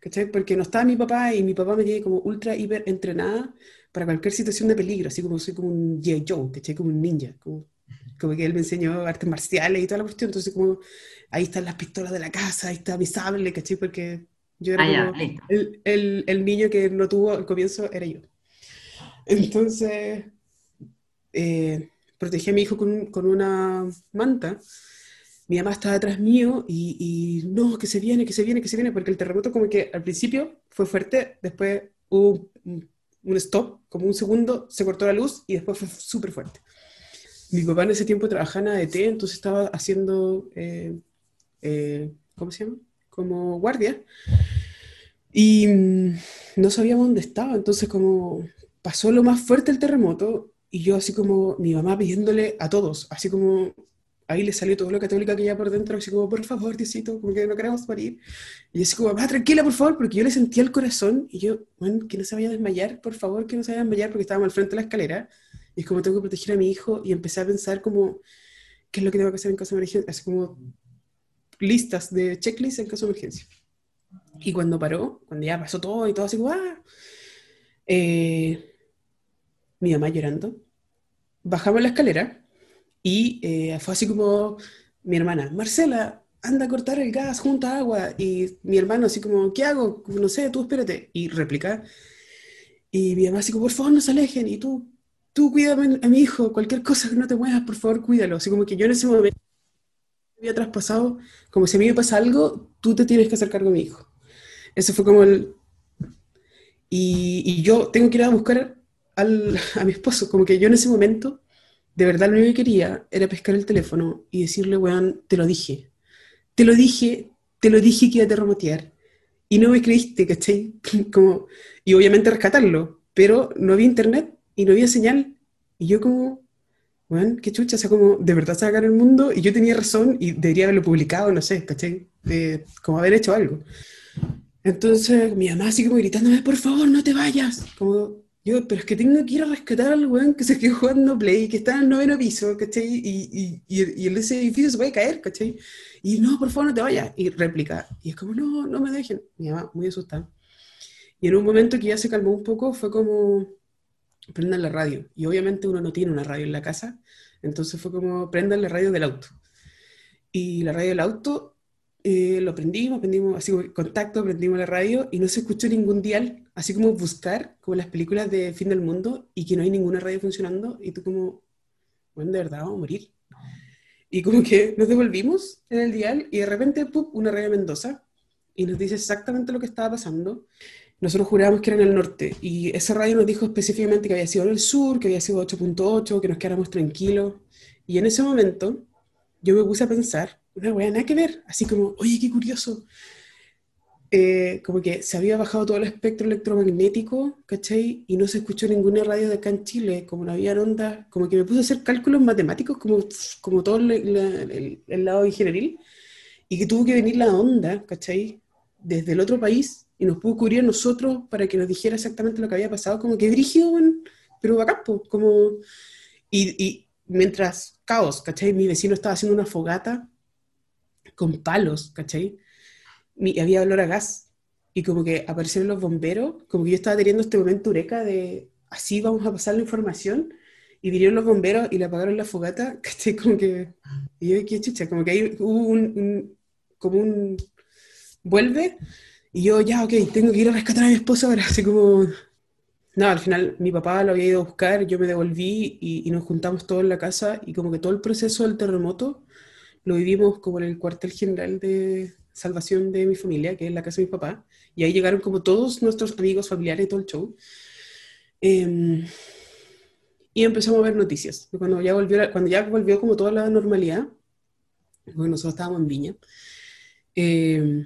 ¿cachai? 0.00 0.30
Porque 0.30 0.56
no 0.56 0.62
estaba 0.62 0.84
mi 0.84 0.96
papá 0.96 1.34
y 1.34 1.42
mi 1.42 1.54
papá 1.54 1.76
me 1.76 1.84
tiene 1.84 2.02
como 2.02 2.18
ultra, 2.18 2.56
hiper 2.56 2.84
entrenada 2.86 3.54
para 3.92 4.06
cualquier 4.06 4.32
situación 4.32 4.68
de 4.68 4.74
peligro, 4.74 5.08
así 5.08 5.22
como 5.22 5.38
soy 5.38 5.54
como 5.54 5.68
un 5.68 6.02
J. 6.02 6.24
Joe, 6.26 6.50
¿cachai? 6.52 6.74
Como 6.74 6.90
un 6.90 7.00
ninja, 7.00 7.34
como, 7.38 7.66
como, 8.20 8.36
que 8.36 8.44
él 8.44 8.54
me 8.54 8.60
enseñó 8.60 9.06
artes 9.06 9.28
marciales 9.28 9.82
y 9.82 9.86
toda 9.86 9.98
la 9.98 10.04
cuestión, 10.04 10.28
entonces 10.28 10.52
como 10.52 10.78
ahí 11.30 11.44
están 11.44 11.64
las 11.64 11.76
pistolas 11.76 12.12
de 12.12 12.18
la 12.18 12.30
casa, 12.30 12.68
ahí 12.68 12.76
está 12.76 12.98
mi 12.98 13.06
sable, 13.06 13.52
¿cachai? 13.52 13.76
Porque 13.76 14.26
yo 14.62 14.74
era 14.74 14.84
ah, 14.84 15.06
como 15.10 15.22
el, 15.48 15.80
el, 15.84 16.24
el, 16.26 16.44
niño 16.44 16.70
que 16.70 16.88
no 16.88 17.08
tuvo 17.08 17.32
al 17.32 17.46
comienzo, 17.46 17.90
era 17.92 18.06
yo. 18.06 18.20
Entonces, 19.26 20.24
eh, 21.32 21.88
protegí 22.18 22.50
a 22.50 22.52
mi 22.52 22.62
hijo 22.62 22.76
con, 22.76 23.06
con 23.06 23.26
una 23.26 23.88
manta 24.12 24.58
mi 25.52 25.58
mamá 25.58 25.72
estaba 25.72 25.96
atrás 25.96 26.18
mío 26.18 26.64
y, 26.66 27.42
no, 27.46 27.76
que 27.76 27.86
se 27.86 28.00
viene, 28.00 28.24
que 28.24 28.32
se 28.32 28.42
viene, 28.42 28.62
que 28.62 28.68
se 28.68 28.76
viene, 28.76 28.90
porque 28.90 29.10
el 29.10 29.18
terremoto 29.18 29.52
como 29.52 29.68
que 29.68 29.90
al 29.92 30.02
principio 30.02 30.62
fue 30.70 30.86
fuerte, 30.86 31.38
después 31.42 31.82
hubo 32.08 32.50
un, 32.64 33.36
stop, 33.36 33.80
como 33.90 34.06
un 34.06 34.14
segundo, 34.14 34.66
se 34.70 34.82
cortó 34.82 35.04
la 35.04 35.12
luz 35.12 35.44
y 35.46 35.52
después 35.54 35.76
fue 35.76 35.88
súper 35.88 36.32
fuerte. 36.32 36.60
Mi 37.50 37.64
papá 37.64 37.82
en 37.82 37.90
ese 37.90 38.06
tiempo 38.06 38.30
trabajaba 38.30 38.76
en 38.76 38.86
ADT, 38.86 38.96
entonces 38.96 39.36
estaba 39.36 39.66
haciendo, 39.66 40.48
eh, 40.54 40.98
eh, 41.60 42.10
¿cómo 42.34 42.50
se 42.50 42.64
llama? 42.64 42.78
Como 43.10 43.60
guardia. 43.60 44.02
Y 45.32 45.66
mm, 45.66 46.14
no 46.56 46.70
sabíamos 46.70 47.06
dónde 47.06 47.20
estaba, 47.20 47.54
entonces 47.54 47.88
como 47.88 48.46
pasó 48.82 49.10
lo 49.12 49.22
más 49.22 49.40
fuerte 49.40 49.70
el 49.70 49.78
terremoto 49.78 50.52
y 50.70 50.82
yo 50.82 50.96
así 50.96 51.12
como 51.12 51.56
mi 51.58 51.74
mamá 51.74 51.96
pidiéndole 51.98 52.56
a 52.58 52.68
todos, 52.68 53.06
así 53.10 53.30
como 53.30 53.74
ahí 54.32 54.42
le 54.42 54.52
salió 54.52 54.76
todo 54.76 54.90
lo 54.90 54.98
católica 54.98 55.36
que 55.36 55.44
ya 55.44 55.56
por 55.56 55.70
dentro, 55.70 55.98
así 55.98 56.10
como, 56.10 56.28
por 56.28 56.44
favor, 56.44 56.76
Diosito, 56.76 57.20
como 57.20 57.32
que 57.34 57.46
no 57.46 57.56
queremos 57.56 57.86
morir. 57.88 58.18
Y 58.72 58.82
así 58.82 58.96
como, 58.96 59.14
va, 59.14 59.26
tranquila, 59.26 59.62
por 59.62 59.72
favor, 59.72 59.96
porque 59.96 60.18
yo 60.18 60.24
le 60.24 60.30
sentía 60.30 60.62
el 60.62 60.72
corazón 60.72 61.28
y 61.30 61.38
yo, 61.38 61.58
bueno, 61.78 62.06
que 62.08 62.18
no 62.18 62.24
se 62.24 62.34
vaya 62.34 62.48
a 62.48 62.52
desmayar, 62.52 63.00
por 63.00 63.14
favor, 63.14 63.46
que 63.46 63.56
no 63.56 63.62
se 63.62 63.72
vaya 63.72 63.82
a 63.82 63.84
desmayar, 63.84 64.10
porque 64.10 64.22
estábamos 64.22 64.46
al 64.46 64.50
frente 64.52 64.70
de 64.70 64.76
la 64.76 64.82
escalera. 64.82 65.28
Y 65.74 65.80
es 65.80 65.86
como, 65.86 66.02
tengo 66.02 66.16
que 66.18 66.22
proteger 66.28 66.54
a 66.54 66.58
mi 66.58 66.70
hijo 66.70 67.02
y 67.04 67.12
empecé 67.12 67.40
a 67.40 67.46
pensar 67.46 67.82
como, 67.82 68.20
¿qué 68.90 69.00
es 69.00 69.04
lo 69.04 69.10
que 69.10 69.18
tengo 69.18 69.30
que 69.30 69.36
hacer 69.36 69.50
en 69.50 69.56
caso 69.56 69.74
de 69.74 69.80
emergencia? 69.80 70.10
Así 70.10 70.24
como 70.24 70.58
listas 71.58 72.12
de 72.12 72.38
checklist 72.38 72.78
en 72.78 72.86
caso 72.86 73.06
de 73.06 73.12
emergencia. 73.12 73.46
Y 74.40 74.52
cuando 74.52 74.78
paró, 74.78 75.20
cuando 75.26 75.46
ya 75.46 75.58
pasó 75.58 75.80
todo 75.80 76.08
y 76.08 76.14
todo 76.14 76.26
así 76.26 76.36
como, 76.36 76.50
ah, 76.50 76.82
eh, 77.86 78.76
mi 79.80 79.92
mamá 79.92 80.08
llorando, 80.08 80.56
bajamos 81.42 81.82
la 81.82 81.88
escalera 81.88 82.44
y 83.02 83.40
eh, 83.42 83.78
fue 83.80 83.92
así 83.94 84.06
como 84.06 84.58
mi 85.04 85.16
hermana, 85.16 85.50
Marcela, 85.52 86.22
anda 86.42 86.66
a 86.66 86.68
cortar 86.68 86.98
el 86.98 87.12
gas, 87.12 87.40
junta 87.40 87.78
agua. 87.78 88.14
Y 88.18 88.58
mi 88.62 88.78
hermano 88.78 89.06
así 89.06 89.20
como, 89.20 89.52
¿qué 89.52 89.64
hago? 89.64 90.02
No 90.08 90.28
sé, 90.28 90.50
tú 90.50 90.62
espérate. 90.62 91.10
Y 91.12 91.28
replica. 91.28 91.82
Y 92.90 93.16
mi 93.16 93.26
mamá 93.26 93.40
así 93.40 93.52
como, 93.52 93.64
por 93.64 93.72
favor, 93.72 93.92
no 93.92 94.00
se 94.00 94.10
alejen. 94.10 94.48
Y 94.48 94.58
tú, 94.58 94.86
tú 95.32 95.52
cuídame 95.52 95.98
a 96.02 96.08
mi 96.08 96.20
hijo, 96.20 96.52
cualquier 96.52 96.82
cosa 96.82 97.08
que 97.08 97.16
no 97.16 97.26
te 97.26 97.36
muevas, 97.36 97.62
por 97.62 97.76
favor, 97.76 98.02
cuídalo. 98.02 98.36
Así 98.36 98.50
como 98.50 98.66
que 98.66 98.76
yo 98.76 98.86
en 98.86 98.92
ese 98.92 99.06
momento 99.06 99.38
había 100.38 100.54
traspasado, 100.54 101.18
como 101.50 101.66
si 101.66 101.76
a 101.76 101.80
mí 101.80 101.86
me 101.86 101.94
pasa 101.94 102.16
algo, 102.16 102.70
tú 102.80 102.94
te 102.94 103.04
tienes 103.06 103.28
que 103.28 103.34
hacer 103.36 103.50
cargo 103.50 103.70
de 103.70 103.74
mi 103.74 103.82
hijo. 103.82 104.11
Ese 104.74 104.92
fue 104.92 105.04
como 105.04 105.22
el... 105.22 105.54
Y, 106.90 107.42
y 107.46 107.62
yo 107.62 107.88
tengo 107.88 108.10
que 108.10 108.18
ir 108.18 108.24
a 108.24 108.28
buscar 108.28 108.76
al, 109.16 109.58
a 109.76 109.84
mi 109.84 109.92
esposo, 109.92 110.30
como 110.30 110.44
que 110.44 110.58
yo 110.58 110.68
en 110.68 110.74
ese 110.74 110.88
momento 110.88 111.42
de 111.94 112.06
verdad 112.06 112.28
lo 112.30 112.38
único 112.38 112.48
que 112.54 112.64
quería 112.64 113.06
era 113.10 113.28
pescar 113.28 113.54
el 113.54 113.66
teléfono 113.66 114.24
y 114.30 114.42
decirle, 114.42 114.76
weón, 114.76 115.22
te 115.28 115.36
lo 115.36 115.46
dije. 115.46 115.90
Te 116.54 116.64
lo 116.64 116.74
dije, 116.74 117.30
te 117.60 117.70
lo 117.70 117.80
dije 117.80 118.10
que 118.10 118.18
iba 118.18 118.24
a 118.24 118.28
terremotear. 118.28 118.92
Y 119.48 119.58
no 119.58 119.68
me 119.70 119.82
creíste, 119.82 120.26
¿cachai? 120.26 120.74
Como, 121.12 121.46
y 121.84 121.94
obviamente 121.94 122.30
rescatarlo, 122.30 123.00
pero 123.14 123.50
no 123.56 123.74
había 123.74 123.86
internet 123.86 124.34
y 124.56 124.64
no 124.64 124.72
había 124.72 124.88
señal. 124.88 125.36
Y 125.78 125.88
yo 125.88 126.00
como, 126.00 126.40
weón, 127.08 127.38
qué 127.38 127.50
chucha, 127.52 127.76
o 127.76 127.78
sea, 127.78 127.90
como, 127.90 128.16
de 128.16 128.34
verdad 128.34 128.54
se 128.54 128.66
el 128.68 128.92
mundo 128.92 129.32
y 129.32 129.40
yo 129.40 129.52
tenía 129.52 129.74
razón 129.74 130.16
y 130.20 130.32
debería 130.32 130.64
haberlo 130.64 130.82
publicado, 130.82 131.32
no 131.32 131.42
sé, 131.42 131.64
¿cachai? 131.64 132.06
como 132.82 132.98
haber 132.98 133.14
hecho 133.14 133.34
algo. 133.34 133.58
Entonces 134.64 135.34
mi 135.36 135.48
mamá 135.50 135.68
así 135.68 135.84
como 135.84 135.96
gritándome, 135.96 136.42
por 136.42 136.56
favor, 136.56 136.88
no 136.88 137.02
te 137.02 137.14
vayas. 137.14 137.64
Como, 137.78 138.22
Yo, 138.44 138.66
pero 138.68 138.80
es 138.80 138.86
que 138.86 138.96
tengo 138.96 139.24
que 139.24 139.34
ir 139.34 139.42
a 139.42 139.46
rescatar 139.46 139.92
al 139.92 140.06
weón 140.06 140.34
que 140.34 140.44
se 140.44 140.58
quedó 140.58 140.76
jugando 140.76 141.18
Play, 141.18 141.48
que 141.48 141.58
está 141.58 141.76
en 141.76 141.82
el 141.84 141.88
noveno 141.88 142.18
piso, 142.18 142.56
¿cachai? 142.56 142.86
Y, 142.86 143.28
y, 143.32 143.62
y, 143.68 144.02
y 144.04 144.16
ese 144.16 144.38
edificio 144.40 144.70
se 144.70 144.76
puede 144.76 144.92
caer, 144.92 145.20
¿cachai? 145.20 145.58
Y 146.02 146.18
no, 146.20 146.38
por 146.38 146.50
favor, 146.50 146.68
no 146.70 146.74
te 146.74 146.82
vayas. 146.82 147.12
Y 147.16 147.30
réplica. 147.30 147.88
Y 148.02 148.10
es 148.10 148.16
como, 148.16 148.34
no, 148.34 148.66
no 148.66 148.80
me 148.80 148.90
dejen. 148.90 149.22
Mi 149.38 149.50
mamá, 149.50 149.70
muy 149.74 149.86
asustada. 149.88 150.28
Y 151.20 151.28
en 151.28 151.36
un 151.36 151.44
momento 151.44 151.78
que 151.78 151.86
ya 151.88 151.96
se 151.98 152.08
calmó 152.08 152.32
un 152.32 152.42
poco, 152.42 152.74
fue 152.74 152.90
como, 152.90 153.48
prendan 154.34 154.62
la 154.62 154.68
radio. 154.68 155.08
Y 155.14 155.26
obviamente 155.26 155.68
uno 155.68 155.80
no 155.80 155.92
tiene 155.92 156.12
una 156.12 156.24
radio 156.24 156.44
en 156.44 156.52
la 156.52 156.62
casa, 156.62 156.98
entonces 157.42 157.80
fue 157.80 157.92
como, 157.92 158.30
prendan 158.30 158.62
la 158.62 158.68
radio 158.68 158.90
del 158.92 159.04
auto. 159.04 159.28
Y 160.32 160.62
la 160.64 160.72
radio 160.72 160.90
del 160.90 161.00
auto 161.00 161.51
eh, 162.04 162.40
lo 162.40 162.54
prendimos, 162.54 162.98
prendimos 162.98 163.36
así 163.36 163.52
como 163.52 163.72
contacto, 163.72 164.24
prendimos 164.24 164.58
la 164.58 164.66
radio 164.66 165.08
y 165.12 165.18
no 165.20 165.28
se 165.28 165.40
escuchó 165.40 165.68
ningún 165.68 166.02
dial, 166.02 166.44
así 166.54 166.74
como 166.74 166.92
buscar, 166.92 167.56
como 167.60 167.76
las 167.76 167.86
películas 167.86 168.30
de 168.30 168.52
fin 168.52 168.68
del 168.70 168.80
mundo, 168.80 169.28
y 169.34 169.46
que 169.46 169.56
no 169.56 169.62
hay 169.62 169.70
ninguna 169.70 170.00
radio 170.00 170.18
funcionando, 170.18 170.78
y 170.80 170.90
tú 170.90 171.04
como, 171.04 171.42
bueno, 172.14 172.32
de 172.32 172.38
verdad 172.38 172.58
vamos 172.60 172.74
a 172.74 172.78
morir. 172.78 173.12
Y 174.10 174.20
como 174.20 174.42
que 174.42 174.74
nos 174.76 174.88
devolvimos 174.88 175.62
en 175.70 175.78
el 175.78 175.92
dial 175.92 176.28
y 176.30 176.38
de 176.38 176.46
repente, 176.46 176.86
¡pup!, 176.86 177.14
una 177.14 177.30
radio 177.30 177.50
Mendoza, 177.50 178.04
y 178.54 178.66
nos 178.66 178.78
dice 178.78 178.96
exactamente 178.96 179.52
lo 179.52 179.60
que 179.60 179.66
estaba 179.66 179.92
pasando. 179.92 180.46
Nosotros 181.00 181.28
jurábamos 181.28 181.60
que 181.60 181.70
era 181.70 181.80
en 181.80 181.88
el 181.88 181.94
norte, 181.94 182.36
y 182.40 182.76
ese 182.76 182.94
radio 182.94 183.16
nos 183.16 183.26
dijo 183.26 183.46
específicamente 183.46 184.08
que 184.08 184.14
había 184.14 184.26
sido 184.26 184.44
en 184.44 184.50
el 184.50 184.58
sur, 184.58 184.98
que 184.98 185.06
había 185.08 185.20
sido 185.20 185.40
8.8, 185.40 186.20
que 186.20 186.28
nos 186.28 186.38
quedáramos 186.38 186.68
tranquilos. 186.68 187.34
Y 187.86 187.98
en 187.98 188.06
ese 188.06 188.22
momento 188.22 188.84
yo 189.40 189.54
me 189.54 189.64
puse 189.64 189.84
a 189.84 189.88
pensar, 189.88 190.41
una 190.54 190.72
weá 190.72 190.90
nada 190.90 191.04
que 191.04 191.14
ver, 191.14 191.42
así 191.46 191.64
como, 191.64 191.94
oye, 191.98 192.18
qué 192.20 192.30
curioso. 192.30 192.84
Eh, 194.14 194.60
como 194.62 194.82
que 194.82 195.02
se 195.02 195.16
había 195.16 195.38
bajado 195.38 195.64
todo 195.64 195.78
el 195.78 195.84
espectro 195.84 196.26
electromagnético, 196.26 197.42
¿cachai? 197.46 198.04
Y 198.06 198.18
no 198.18 198.28
se 198.28 198.38
escuchó 198.38 198.68
ninguna 198.68 199.02
radio 199.04 199.28
de 199.30 199.36
acá 199.36 199.48
en 199.48 199.64
Chile, 199.64 200.04
como 200.04 200.26
no 200.26 200.32
había 200.32 200.52
ondas, 200.52 201.06
como 201.08 201.30
que 201.30 201.36
me 201.36 201.44
puse 201.44 201.60
a 201.60 201.62
hacer 201.62 201.82
cálculos 201.82 202.20
matemáticos, 202.20 202.76
como, 202.76 202.98
como 203.40 203.62
todo 203.62 203.76
el, 203.76 204.82
el, 204.86 205.04
lado 205.04 205.24
ingenieril, 205.24 205.78
y 206.46 206.58
que 206.58 206.66
tuvo 206.66 206.84
que 206.84 206.92
venir 206.92 207.16
la 207.16 207.34
onda, 207.34 207.86
¿cachai? 207.86 208.42
Desde 208.78 209.12
el 209.12 209.20
otro 209.20 209.40
país, 209.40 209.86
y 209.98 210.04
nos 210.04 210.18
pudo 210.18 210.36
cubrir 210.36 210.60
a 210.60 210.64
nosotros 210.64 211.22
para 211.30 211.46
que 211.46 211.56
nos 211.56 211.68
dijera 211.68 211.94
exactamente 211.94 212.42
lo 212.42 212.48
que 212.48 212.56
había 212.56 212.68
pasado, 212.68 212.98
como 212.98 213.16
que 213.16 213.30
brígido, 213.30 213.72
pero 214.42 214.56
bacán, 214.56 214.76
como... 215.08 215.52
Y, 216.30 216.62
y 216.62 216.88
mientras 217.06 217.80
caos, 217.86 218.20
¿cachai? 218.20 218.52
Mi 218.52 218.66
vecino 218.66 218.92
estaba 218.92 219.14
haciendo 219.14 219.34
una 219.34 219.46
fogata 219.46 220.11
con 221.22 221.40
palos, 221.40 221.92
¿cachai? 221.94 222.36
Y 223.16 223.38
había 223.38 223.62
olor 223.62 223.80
a 223.80 223.86
gas. 223.86 224.32
Y 224.74 224.82
como 224.82 225.04
que 225.04 225.24
aparecieron 225.28 225.68
los 225.68 225.80
bomberos, 225.80 226.42
como 226.48 226.64
que 226.64 226.70
yo 226.70 226.76
estaba 226.76 226.96
teniendo 226.96 227.22
este 227.22 227.38
momento 227.38 227.70
eureka 227.70 228.02
de 228.02 228.50
así 228.70 229.00
vamos 229.00 229.24
a 229.24 229.30
pasar 229.30 229.54
la 229.54 229.60
información. 229.60 230.34
Y 230.80 230.90
vinieron 230.90 231.14
los 231.14 231.24
bomberos 231.24 231.68
y 231.70 231.78
le 231.78 231.84
apagaron 231.84 232.16
la 232.16 232.24
fogata, 232.24 232.80
¿cachai? 232.82 233.14
Como 233.14 233.36
que. 233.36 233.74
Y 234.18 234.30
yo, 234.30 234.44
qué 234.44 234.60
chucha, 234.60 234.88
como 234.88 235.04
que 235.04 235.12
ahí 235.12 235.36
hubo 235.38 235.68
un, 235.68 236.36
como 236.78 236.98
un. 236.98 237.36
Vuelve. 238.24 238.78
Y 239.32 239.44
yo, 239.44 239.60
ya, 239.60 239.84
ok, 239.84 239.92
tengo 240.12 240.32
que 240.32 240.38
ir 240.38 240.48
a 240.48 240.52
rescatar 240.52 240.84
a 240.84 240.88
mi 240.88 240.94
esposa 240.94 241.28
ahora, 241.28 241.44
así 241.48 241.62
como. 241.62 242.08
No, 242.96 243.06
al 243.06 243.20
final 243.20 243.56
mi 243.60 243.70
papá 243.70 244.02
lo 244.02 244.10
había 244.12 244.26
ido 244.26 244.40
a 244.42 244.44
buscar, 244.44 244.86
yo 244.86 244.98
me 244.98 245.06
devolví 245.06 245.78
y, 245.80 246.02
y, 246.06 246.10
nos 246.10 246.24
juntamos 246.24 246.66
todos 246.66 246.82
en 246.82 246.90
la 246.90 246.98
casa 246.98 247.40
y 247.46 247.54
como 247.54 247.70
que 247.70 247.78
todo 247.78 247.92
el 247.92 248.02
proceso 248.02 248.42
del 248.42 248.58
terremoto 248.58 249.22
lo 249.84 249.96
vivimos 249.96 250.38
como 250.38 250.58
en 250.58 250.64
el 250.64 250.78
cuartel 250.78 251.12
general 251.12 251.58
de 251.58 252.14
salvación 252.32 252.92
de 252.92 253.06
mi 253.06 253.14
familia, 253.14 253.56
que 253.56 253.66
es 253.66 253.72
la 253.72 253.82
casa 253.82 254.00
de 254.00 254.06
mi 254.06 254.10
papá, 254.10 254.44
y 254.74 254.84
ahí 254.84 254.92
llegaron 254.92 255.20
como 255.20 255.42
todos 255.42 255.82
nuestros 255.82 256.18
amigos, 256.18 256.48
familiares 256.48 256.88
todo 256.88 257.00
el 257.00 257.06
show. 257.06 257.36
Eh, 258.40 259.04
y 260.34 260.44
empezamos 260.44 260.80
a 260.80 260.82
ver 260.82 260.96
noticias. 260.96 261.48
Cuando 261.56 261.80
ya 261.80 261.94
volvió, 261.94 262.18
cuando 262.32 262.50
ya 262.50 262.62
volvió 262.62 263.00
como 263.00 263.16
toda 263.16 263.32
la 263.32 263.50
normalidad, 263.50 264.08
bueno, 265.06 265.32
nosotros 265.32 265.54
estábamos 265.54 265.80
en 265.80 265.88
Viña, 265.88 266.14
eh, 267.14 267.84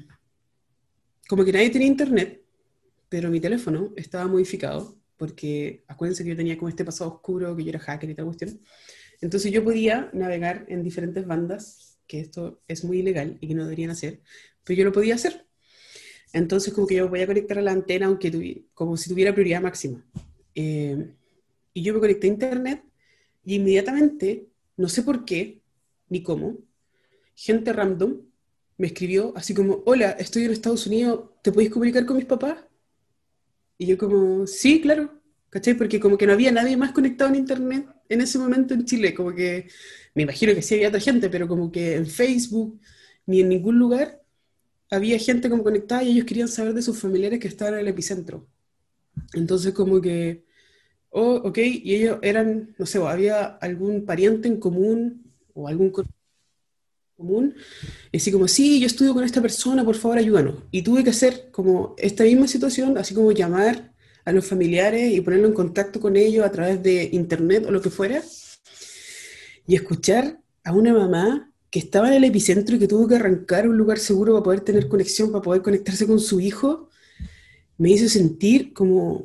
como 1.28 1.44
que 1.44 1.52
nadie 1.52 1.70
tenía 1.70 1.88
internet, 1.88 2.42
pero 3.09 3.30
mi 3.30 3.40
teléfono 3.40 3.92
estaba 3.96 4.26
modificado, 4.26 4.96
porque 5.16 5.82
acuérdense 5.88 6.22
que 6.22 6.30
yo 6.30 6.37
tenía 6.37 6.56
como 6.56 6.68
este 6.68 6.85
pasado 6.85 7.11
oscuro, 7.11 7.56
que 7.56 7.64
yo 7.64 7.70
era 7.70 7.78
hacker 7.80 8.11
y 8.11 8.14
tal 8.14 8.26
cuestión. 8.26 8.61
Entonces 9.20 9.52
yo 9.52 9.64
podía 9.64 10.11
navegar 10.12 10.64
en 10.68 10.83
diferentes 10.83 11.26
bandas, 11.26 11.98
que 12.07 12.20
esto 12.20 12.61
es 12.68 12.85
muy 12.85 12.98
ilegal 12.98 13.38
y 13.40 13.48
que 13.48 13.55
no 13.55 13.64
deberían 13.64 13.90
hacer, 13.90 14.20
pero 14.64 14.79
yo 14.79 14.85
lo 14.85 14.92
podía 14.92 15.14
hacer. 15.14 15.46
Entonces 16.33 16.72
como 16.72 16.87
que 16.87 16.96
yo 16.96 17.09
voy 17.09 17.22
a 17.22 17.26
conectar 17.26 17.59
a 17.59 17.62
la 17.62 17.72
antena 17.72 18.07
aunque 18.07 18.64
como 18.74 18.96
si 18.96 19.09
tuviera 19.09 19.33
prioridad 19.33 19.62
máxima. 19.62 20.05
Eh, 20.55 21.14
y 21.72 21.83
yo 21.83 21.94
me 21.94 22.00
conecté 22.00 22.26
a 22.26 22.31
internet 22.31 22.83
y 23.44 23.57
inmediatamente, 23.57 24.48
no 24.76 24.88
sé 24.88 25.02
por 25.02 25.24
qué 25.24 25.61
ni 26.09 26.22
cómo, 26.22 26.59
gente 27.35 27.72
random 27.72 28.22
me 28.79 28.88
escribió 28.88 29.33
así 29.37 29.55
como, 29.55 29.83
hola, 29.87 30.11
estoy 30.12 30.44
en 30.44 30.52
Estados 30.52 30.87
Unidos, 30.87 31.31
¿te 31.42 31.52
podéis 31.52 31.70
comunicar 31.70 32.05
con 32.05 32.16
mis 32.16 32.26
papás? 32.26 32.59
Y 33.79 33.87
yo 33.87 33.98
como, 33.98 34.46
sí, 34.46 34.81
claro, 34.81 35.20
¿cachai? 35.50 35.74
Porque 35.74 36.00
como 36.00 36.18
que 36.18 36.26
no 36.26 36.33
había 36.33 36.52
nadie 36.52 36.76
más 36.76 36.92
conectado 36.92 37.31
en 37.31 37.37
internet 37.37 37.87
en 38.09 38.21
ese 38.21 38.38
momento 38.38 38.75
en 38.75 38.85
Chile, 38.85 39.14
como 39.14 39.35
que 39.35 39.69
me 40.14 40.23
imagino 40.23 40.55
que 40.55 40.62
sí 40.62 40.75
había 40.75 40.88
otra 40.88 41.01
gente, 41.01 41.29
pero 41.29 41.49
como 41.49 41.71
que 41.71 41.95
en 41.95 42.07
Facebook 42.07 42.81
ni 43.27 43.40
en 43.40 43.49
ningún 43.49 43.79
lugar 43.79 44.23
había 44.90 45.19
gente 45.19 45.51
como 45.51 45.62
conectada 45.62 46.03
y 46.03 46.12
ellos 46.12 46.27
querían 46.27 46.49
saber 46.49 46.75
de 46.75 46.83
sus 46.83 46.99
familiares 46.99 47.40
que 47.40 47.49
estaban 47.49 47.75
en 47.75 47.81
el 47.81 47.88
epicentro. 47.88 48.47
Entonces 49.35 49.73
como 49.73 50.01
que, 50.01 50.45
oh, 51.11 51.35
ok, 51.45 51.59
y 51.59 51.95
ellos 51.97 52.19
eran, 52.23 52.75
no 52.79 52.87
sé, 52.87 52.99
había 52.99 53.45
algún 53.45 54.05
pariente 54.05 54.49
en 54.49 54.59
común 54.59 55.33
o 55.55 55.69
algún 55.69 55.90
común, 57.16 57.55
y 58.12 58.19
así 58.19 58.31
como, 58.31 58.47
sí, 58.47 58.79
yo 58.79 58.87
estudio 58.87 59.14
con 59.14 59.25
esta 59.25 59.40
persona, 59.40 59.85
por 59.85 59.97
favor 59.97 60.19
ayúdanos. 60.19 60.57
Y 60.71 60.83
tuve 60.83 61.03
que 61.03 61.11
hacer 61.11 61.49
como 61.51 61.95
esta 61.99 62.25
misma 62.25 62.47
situación, 62.47 62.99
así 62.99 63.14
como 63.14 63.33
llamar 63.33 63.92
a 64.26 64.32
los 64.32 64.44
familiares 64.44 65.12
y 65.12 65.20
ponerlo 65.20 65.46
en 65.46 65.54
contacto 65.54 66.00
con 66.00 66.16
ellos 66.16 66.44
a 66.44 66.50
través 66.50 66.82
de 66.82 67.08
internet 67.12 67.64
o 67.66 67.70
lo 67.70 67.80
que 67.80 67.90
fuera, 67.90 68.22
y 69.66 69.76
escuchar 69.76 70.40
a 70.64 70.72
una 70.72 70.92
mamá 70.92 71.52
que 71.70 71.78
estaba 71.78 72.08
en 72.08 72.14
el 72.14 72.24
epicentro 72.24 72.74
y 72.74 72.78
que 72.80 72.88
tuvo 72.88 73.06
que 73.06 73.14
arrancar 73.14 73.68
un 73.68 73.76
lugar 73.76 73.98
seguro 73.98 74.32
para 74.32 74.44
poder 74.44 74.60
tener 74.60 74.88
conexión, 74.88 75.30
para 75.30 75.42
poder 75.42 75.62
conectarse 75.62 76.06
con 76.08 76.18
su 76.18 76.40
hijo, 76.40 76.90
me 77.78 77.90
hizo 77.90 78.08
sentir 78.08 78.72
como, 78.72 79.24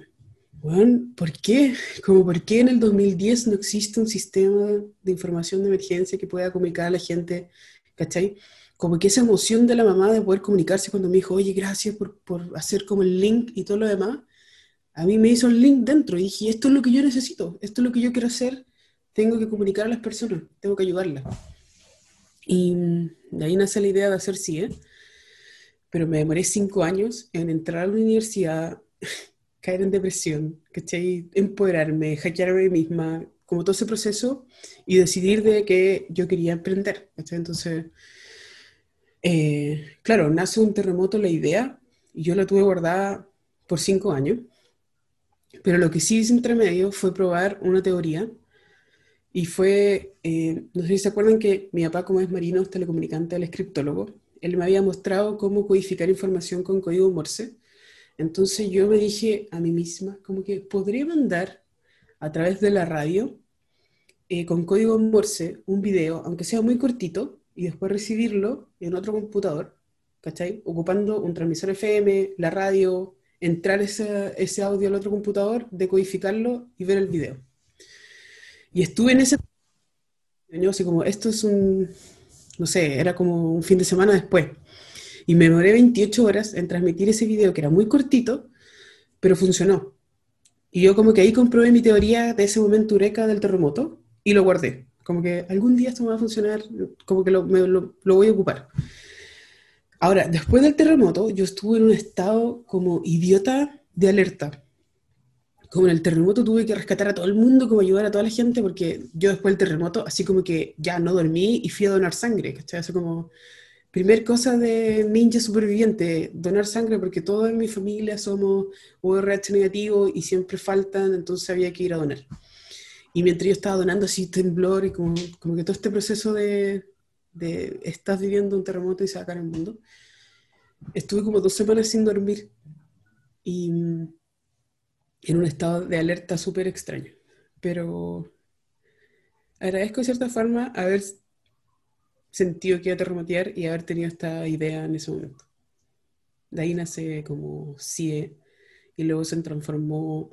bueno, 0.54 1.02
¿por 1.16 1.32
qué? 1.32 1.74
Como, 2.06 2.24
¿por 2.24 2.44
qué 2.44 2.60
en 2.60 2.68
el 2.68 2.80
2010 2.80 3.48
no 3.48 3.54
existe 3.56 4.00
un 4.00 4.08
sistema 4.08 4.84
de 5.02 5.12
información 5.12 5.62
de 5.62 5.70
emergencia 5.70 6.18
que 6.18 6.28
pueda 6.28 6.52
comunicar 6.52 6.86
a 6.86 6.92
la 6.92 7.00
gente, 7.00 7.50
¿cachai? 7.96 8.38
Como 8.78 9.00
que 9.00 9.08
esa 9.08 9.22
emoción 9.22 9.66
de 9.66 9.76
la 9.76 9.84
mamá 9.84 10.12
de 10.12 10.22
poder 10.22 10.42
comunicarse 10.42 10.92
cuando 10.92 11.10
me 11.10 11.16
dijo, 11.16 11.34
oye, 11.34 11.54
gracias 11.54 11.96
por, 11.96 12.20
por 12.20 12.52
hacer 12.56 12.86
como 12.86 13.02
el 13.02 13.20
link 13.20 13.52
y 13.56 13.64
todo 13.64 13.78
lo 13.78 13.88
demás, 13.88 14.20
a 15.02 15.06
mí 15.06 15.18
me 15.18 15.30
hizo 15.30 15.48
el 15.48 15.60
link 15.60 15.84
dentro 15.84 16.20
y 16.20 16.24
dije, 16.24 16.48
esto 16.50 16.68
es 16.68 16.76
lo 16.76 16.84
que 16.84 16.92
yo 16.92 17.02
necesito, 17.02 17.58
esto 17.62 17.82
es 17.82 17.86
lo 17.86 17.92
que 17.92 18.02
yo 18.02 18.12
quiero 18.12 18.28
hacer, 18.28 18.68
tengo 19.14 19.40
que 19.40 19.50
comunicar 19.50 19.88
a 19.88 19.90
las 19.90 19.98
personas, 19.98 20.44
tengo 20.60 20.76
que 20.76 20.84
ayudarlas. 20.84 21.24
Y 22.46 22.76
de 23.32 23.46
ahí 23.46 23.56
nace 23.56 23.82
la 23.82 23.88
idea 23.88 24.10
de 24.10 24.16
hacer 24.16 24.38
CIE, 24.38 24.70
pero 25.90 26.06
me 26.06 26.20
demoré 26.20 26.44
cinco 26.44 26.84
años 26.84 27.32
en 27.34 27.50
entrar 27.50 27.84
a 27.84 27.88
la 27.88 27.94
universidad, 27.94 28.80
caer 29.60 29.82
en 29.82 29.90
depresión, 29.90 30.62
¿cachai? 30.72 31.28
Empoderarme, 31.34 32.16
hackearme 32.18 32.60
a 32.60 32.64
mí 32.66 32.70
misma, 32.70 33.26
como 33.48 33.64
todo 33.64 33.72
ese 33.72 33.88
proceso, 33.88 34.46
y 34.86 34.98
decidir 34.98 35.42
de 35.42 35.66
que 35.66 36.06
yo 36.10 36.28
quería 36.28 36.54
emprender, 36.54 37.10
¿cachai? 37.16 37.40
Entonces, 37.40 37.86
eh, 39.24 39.98
claro, 40.04 40.30
nace 40.30 40.60
un 40.60 40.76
terremoto 40.76 41.18
la 41.18 41.30
idea, 41.30 41.80
y 42.14 42.22
yo 42.22 42.36
la 42.36 42.46
tuve 42.46 42.62
guardada 42.62 43.28
por 43.66 43.80
cinco 43.80 44.12
años, 44.12 44.38
pero 45.64 45.78
lo 45.78 45.92
que 45.92 46.00
sí 46.00 46.20
hice 46.20 46.34
entre 46.34 46.56
medio 46.56 46.92
fue 46.92 47.14
probar 47.14 47.60
una 47.62 47.82
teoría 47.84 48.30
y 49.34 49.46
fue, 49.46 50.16
eh, 50.24 50.66
no 50.74 50.82
sé 50.84 50.90
si 50.90 50.98
se 51.00 51.10
acuerdan 51.10 51.40
que 51.40 51.70
mi 51.72 51.84
papá, 51.86 52.04
como 52.06 52.20
es 52.20 52.30
marino, 52.30 52.66
telecomunicante, 52.66 53.36
el 53.36 53.44
escriptólogo, 53.44 54.08
él 54.42 54.58
me 54.58 54.66
había 54.66 54.82
mostrado 54.82 55.38
cómo 55.38 55.68
codificar 55.68 56.10
información 56.10 56.64
con 56.64 56.82
código 56.82 57.12
Morse. 57.12 57.56
Entonces 58.18 58.70
yo 58.70 58.88
me 58.88 58.98
dije 58.98 59.48
a 59.52 59.60
mí 59.60 59.72
misma, 59.72 60.20
como 60.24 60.44
que 60.44 60.62
podría 60.62 61.06
mandar 61.06 61.64
a 62.20 62.32
través 62.32 62.60
de 62.60 62.72
la 62.72 62.86
radio 62.86 63.40
eh, 64.30 64.46
con 64.46 64.66
código 64.66 64.98
Morse 65.00 65.64
un 65.66 65.82
video, 65.82 66.24
aunque 66.26 66.44
sea 66.44 66.62
muy 66.62 66.78
cortito, 66.78 67.40
y 67.56 67.66
después 67.66 67.92
recibirlo 67.92 68.70
en 68.80 68.96
otro 68.96 69.14
computador, 69.14 69.78
¿cachai? 70.22 70.62
Ocupando 70.66 71.22
un 71.22 71.34
transmisor 71.34 71.72
FM, 71.72 72.34
la 72.38 72.50
radio, 72.50 73.16
entrar 73.42 73.82
ese, 73.82 74.34
ese 74.38 74.64
audio 74.64 74.88
al 74.88 74.96
otro 74.96 75.12
computador, 75.12 75.68
decodificarlo 75.72 76.70
y 76.78 76.86
ver 76.86 77.00
el 77.00 77.08
video. 77.08 77.38
Y 78.72 78.84
estuve 78.84 79.12
en 79.12 79.22
ese... 79.22 79.38
Así 80.70 80.84
como, 80.84 81.04
esto 81.04 81.30
es 81.30 81.44
un, 81.44 81.90
no 82.60 82.66
sé, 82.66 83.00
era 83.00 83.16
como 83.16 83.54
un 83.54 83.64
fin 83.64 83.78
de 83.78 83.86
semana 83.86 84.14
después. 84.14 84.48
Y 85.26 85.36
me 85.36 85.46
demoré 85.46 85.72
28 85.72 86.24
horas 86.24 86.54
en 86.54 86.68
transmitir 86.68 87.10
ese 87.10 87.26
video 87.26 87.54
que 87.54 87.62
era 87.62 87.70
muy 87.70 87.88
cortito, 87.88 88.50
pero 89.20 89.36
funcionó. 89.36 89.94
Y 90.72 90.82
yo 90.82 90.96
como 90.96 91.14
que 91.14 91.22
ahí 91.22 91.34
comprobé 91.34 91.72
mi 91.72 91.82
teoría 91.82 92.34
de 92.34 92.44
ese 92.44 92.60
momento 92.60 92.96
eureka 92.96 93.28
del 93.28 93.40
terremoto 93.40 94.02
y 94.24 94.34
lo 94.34 94.44
guardé. 94.44 94.88
Como 95.04 95.22
que 95.22 95.46
algún 95.50 95.76
día 95.76 95.90
esto 95.90 96.04
me 96.04 96.10
va 96.10 96.16
a 96.16 96.20
funcionar, 96.20 96.64
como 97.06 97.24
que 97.24 97.32
lo, 97.32 97.44
lo, 97.44 97.96
lo 98.04 98.16
voy 98.16 98.28
a 98.28 98.32
ocupar. 98.32 98.68
Ahora, 100.02 100.28
después 100.28 100.64
del 100.64 100.76
terremoto, 100.76 101.30
yo 101.30 101.44
estuve 101.44 101.78
en 101.78 101.84
un 101.84 101.92
estado 101.92 102.64
como 102.66 103.02
idiota 103.04 103.84
de 103.94 104.10
alerta. 104.10 104.66
Como 105.70 105.86
en 105.86 105.92
el 105.92 106.02
terremoto 106.02 106.44
tuve 106.44 106.66
que 106.66 106.74
rescatar 106.74 107.10
a 107.10 107.14
todo 107.14 107.26
el 107.26 107.36
mundo, 107.36 107.70
como 107.70 107.82
ayudar 107.82 108.06
a 108.06 108.12
toda 108.12 108.24
la 108.24 108.32
gente, 108.32 108.64
porque 108.64 109.06
yo 109.14 109.30
después 109.30 109.52
del 109.52 109.60
terremoto, 109.60 110.04
así 110.08 110.26
como 110.26 110.44
que 110.44 110.74
ya 110.80 110.98
no 110.98 111.14
dormí 111.14 111.62
y 111.64 111.70
fui 111.70 111.86
a 111.86 111.92
donar 111.92 112.16
sangre, 112.16 112.56
¿cachai? 112.56 112.80
Eso 112.80 112.94
como, 112.94 113.30
primer 113.92 114.24
cosa 114.24 114.58
de 114.58 115.06
ninja 115.08 115.40
superviviente, 115.40 116.32
donar 116.34 116.66
sangre, 116.66 116.98
porque 116.98 117.22
todos 117.22 117.52
en 117.52 117.58
mi 117.58 117.68
familia 117.68 118.18
somos 118.18 118.70
URH 119.02 119.54
negativo 119.54 120.10
y 120.12 120.24
siempre 120.24 120.58
faltan, 120.58 121.14
entonces 121.14 121.48
había 121.52 121.72
que 121.72 121.84
ir 121.84 121.94
a 121.94 121.98
donar. 121.98 122.26
Y 123.14 123.22
mientras 123.22 123.46
yo 123.46 123.54
estaba 123.54 123.76
donando 123.76 124.08
así 124.08 124.32
temblor 124.32 124.84
y 124.84 124.92
como, 124.92 125.14
como 125.38 125.56
que 125.56 125.64
todo 125.64 125.74
este 125.74 125.92
proceso 125.92 126.34
de, 126.34 126.91
de 127.34 127.80
estás 127.84 128.20
viviendo 128.20 128.58
un 128.58 128.64
terremoto 128.64 129.04
y 129.04 129.08
se 129.08 129.20
el 129.20 129.44
mundo, 129.44 129.78
estuve 130.94 131.24
como 131.24 131.40
dos 131.40 131.54
semanas 131.54 131.88
sin 131.88 132.04
dormir 132.04 132.52
y 133.44 133.70
en 135.24 135.38
un 135.38 135.46
estado 135.46 135.86
de 135.86 135.98
alerta 135.98 136.38
súper 136.38 136.68
extraño. 136.68 137.14
Pero 137.60 138.32
agradezco 139.60 140.02
de 140.02 140.06
cierta 140.06 140.30
forma 140.30 140.68
haber 140.76 141.04
sentido 142.32 142.80
que 142.80 142.90
iba 142.90 142.96
a 142.96 142.98
terremotear 142.98 143.58
y 143.58 143.68
haber 143.68 143.84
tenido 143.84 144.08
esta 144.08 144.48
idea 144.48 144.86
en 144.86 144.96
ese 144.96 145.12
momento. 145.12 145.46
De 146.50 146.62
ahí 146.64 146.74
nace 146.74 147.24
como 147.24 147.76
CIE 147.80 148.38
y 148.98 149.04
luego 149.04 149.24
se 149.24 149.42
transformó 149.42 150.30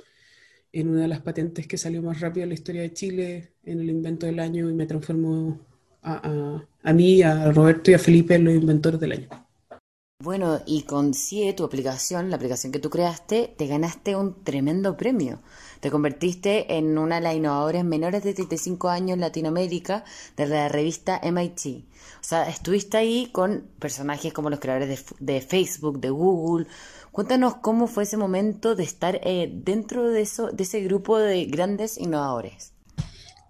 en 0.72 0.88
una 0.88 1.02
de 1.02 1.08
las 1.08 1.20
patentes 1.20 1.66
que 1.66 1.78
salió 1.78 2.02
más 2.02 2.20
rápido 2.20 2.44
en 2.44 2.50
la 2.50 2.54
historia 2.54 2.82
de 2.82 2.92
Chile, 2.92 3.52
en 3.64 3.80
el 3.80 3.88
invento 3.88 4.26
del 4.26 4.40
año 4.40 4.68
y 4.68 4.74
me 4.74 4.86
transformó 4.86 5.67
a, 6.02 6.62
a, 6.82 6.92
mí, 6.92 7.22
a 7.22 7.50
Roberto 7.52 7.90
y 7.90 7.94
a 7.94 7.98
Felipe 7.98 8.38
los 8.38 8.54
inventores 8.54 9.00
del 9.00 9.12
año. 9.12 9.28
Bueno, 10.20 10.60
y 10.66 10.82
con 10.82 11.14
CIE, 11.14 11.52
tu 11.52 11.62
aplicación, 11.62 12.28
la 12.28 12.34
aplicación 12.34 12.72
que 12.72 12.80
tú 12.80 12.90
creaste, 12.90 13.54
te 13.56 13.68
ganaste 13.68 14.16
un 14.16 14.42
tremendo 14.42 14.96
premio. 14.96 15.40
Te 15.78 15.92
convertiste 15.92 16.76
en 16.76 16.98
una 16.98 17.16
de 17.16 17.20
las 17.20 17.36
innovadoras 17.36 17.84
menores 17.84 18.24
de 18.24 18.34
35 18.34 18.88
años 18.88 19.14
en 19.14 19.20
Latinoamérica 19.20 20.02
de 20.36 20.46
la 20.46 20.68
revista 20.68 21.20
MIT. 21.22 21.84
O 22.20 22.24
sea, 22.24 22.48
estuviste 22.48 22.96
ahí 22.96 23.28
con 23.30 23.68
personajes 23.78 24.32
como 24.32 24.50
los 24.50 24.58
creadores 24.58 25.04
de, 25.20 25.40
Facebook, 25.40 26.00
de 26.00 26.10
Google. 26.10 26.66
Cuéntanos 27.12 27.54
cómo 27.54 27.86
fue 27.86 28.02
ese 28.02 28.16
momento 28.16 28.74
de 28.74 28.82
estar 28.82 29.20
eh, 29.22 29.48
dentro 29.54 30.08
de, 30.08 30.22
eso, 30.22 30.50
de 30.50 30.64
ese 30.64 30.80
grupo 30.80 31.16
de 31.18 31.44
grandes 31.44 31.96
innovadores. 31.96 32.72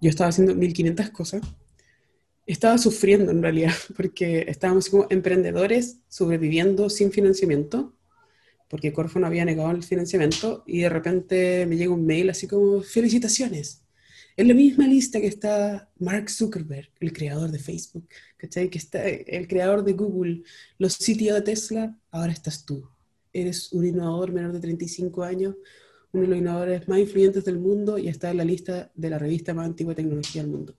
Yo 0.01 0.09
estaba 0.11 0.29
haciendo 0.29 0.53
1500 0.53 1.09
cosas 1.09 1.41
estaba 2.53 2.77
sufriendo 2.77 3.31
en 3.31 3.41
realidad, 3.41 3.73
porque 3.95 4.45
estábamos 4.47 4.89
como 4.89 5.07
emprendedores 5.09 5.99
sobreviviendo 6.07 6.89
sin 6.89 7.11
financiamiento, 7.11 7.93
porque 8.69 8.93
Corfo 8.93 9.19
no 9.19 9.27
había 9.27 9.45
negado 9.45 9.71
el 9.71 9.83
financiamiento, 9.83 10.63
y 10.67 10.79
de 10.79 10.89
repente 10.89 11.65
me 11.65 11.77
llega 11.77 11.93
un 11.93 12.05
mail 12.05 12.29
así 12.29 12.47
como, 12.47 12.81
felicitaciones. 12.81 13.83
En 14.39 14.47
la 14.47 14.53
misma 14.53 14.87
lista 14.87 15.19
que 15.19 15.27
está 15.27 15.91
Mark 15.99 16.29
Zuckerberg, 16.29 16.89
el 17.01 17.11
creador 17.11 17.51
de 17.51 17.59
Facebook. 17.59 18.07
Que 18.37 18.47
está 18.77 19.05
el 19.05 19.47
creador 19.49 19.83
de 19.83 19.91
Google, 19.91 20.43
los 20.77 20.93
sitios 20.93 21.35
de 21.35 21.41
Tesla, 21.41 21.97
ahora 22.09 22.31
estás 22.31 22.63
tú. 22.63 22.89
Eres 23.33 23.73
un 23.73 23.85
innovador 23.85 24.31
menor 24.31 24.53
de 24.53 24.61
35 24.61 25.23
años, 25.23 25.55
uno 26.13 26.23
de 26.23 26.29
los 26.29 26.37
innovadores 26.37 26.87
más 26.87 26.99
influyentes 26.99 27.43
del 27.43 27.59
mundo 27.59 27.97
y 27.97 28.07
está 28.07 28.31
en 28.31 28.37
la 28.37 28.45
lista 28.45 28.89
de 28.95 29.09
la 29.09 29.19
revista 29.19 29.53
más 29.53 29.65
antigua 29.65 29.91
de 29.91 30.03
tecnología 30.03 30.41
del 30.41 30.51
mundo. 30.51 30.73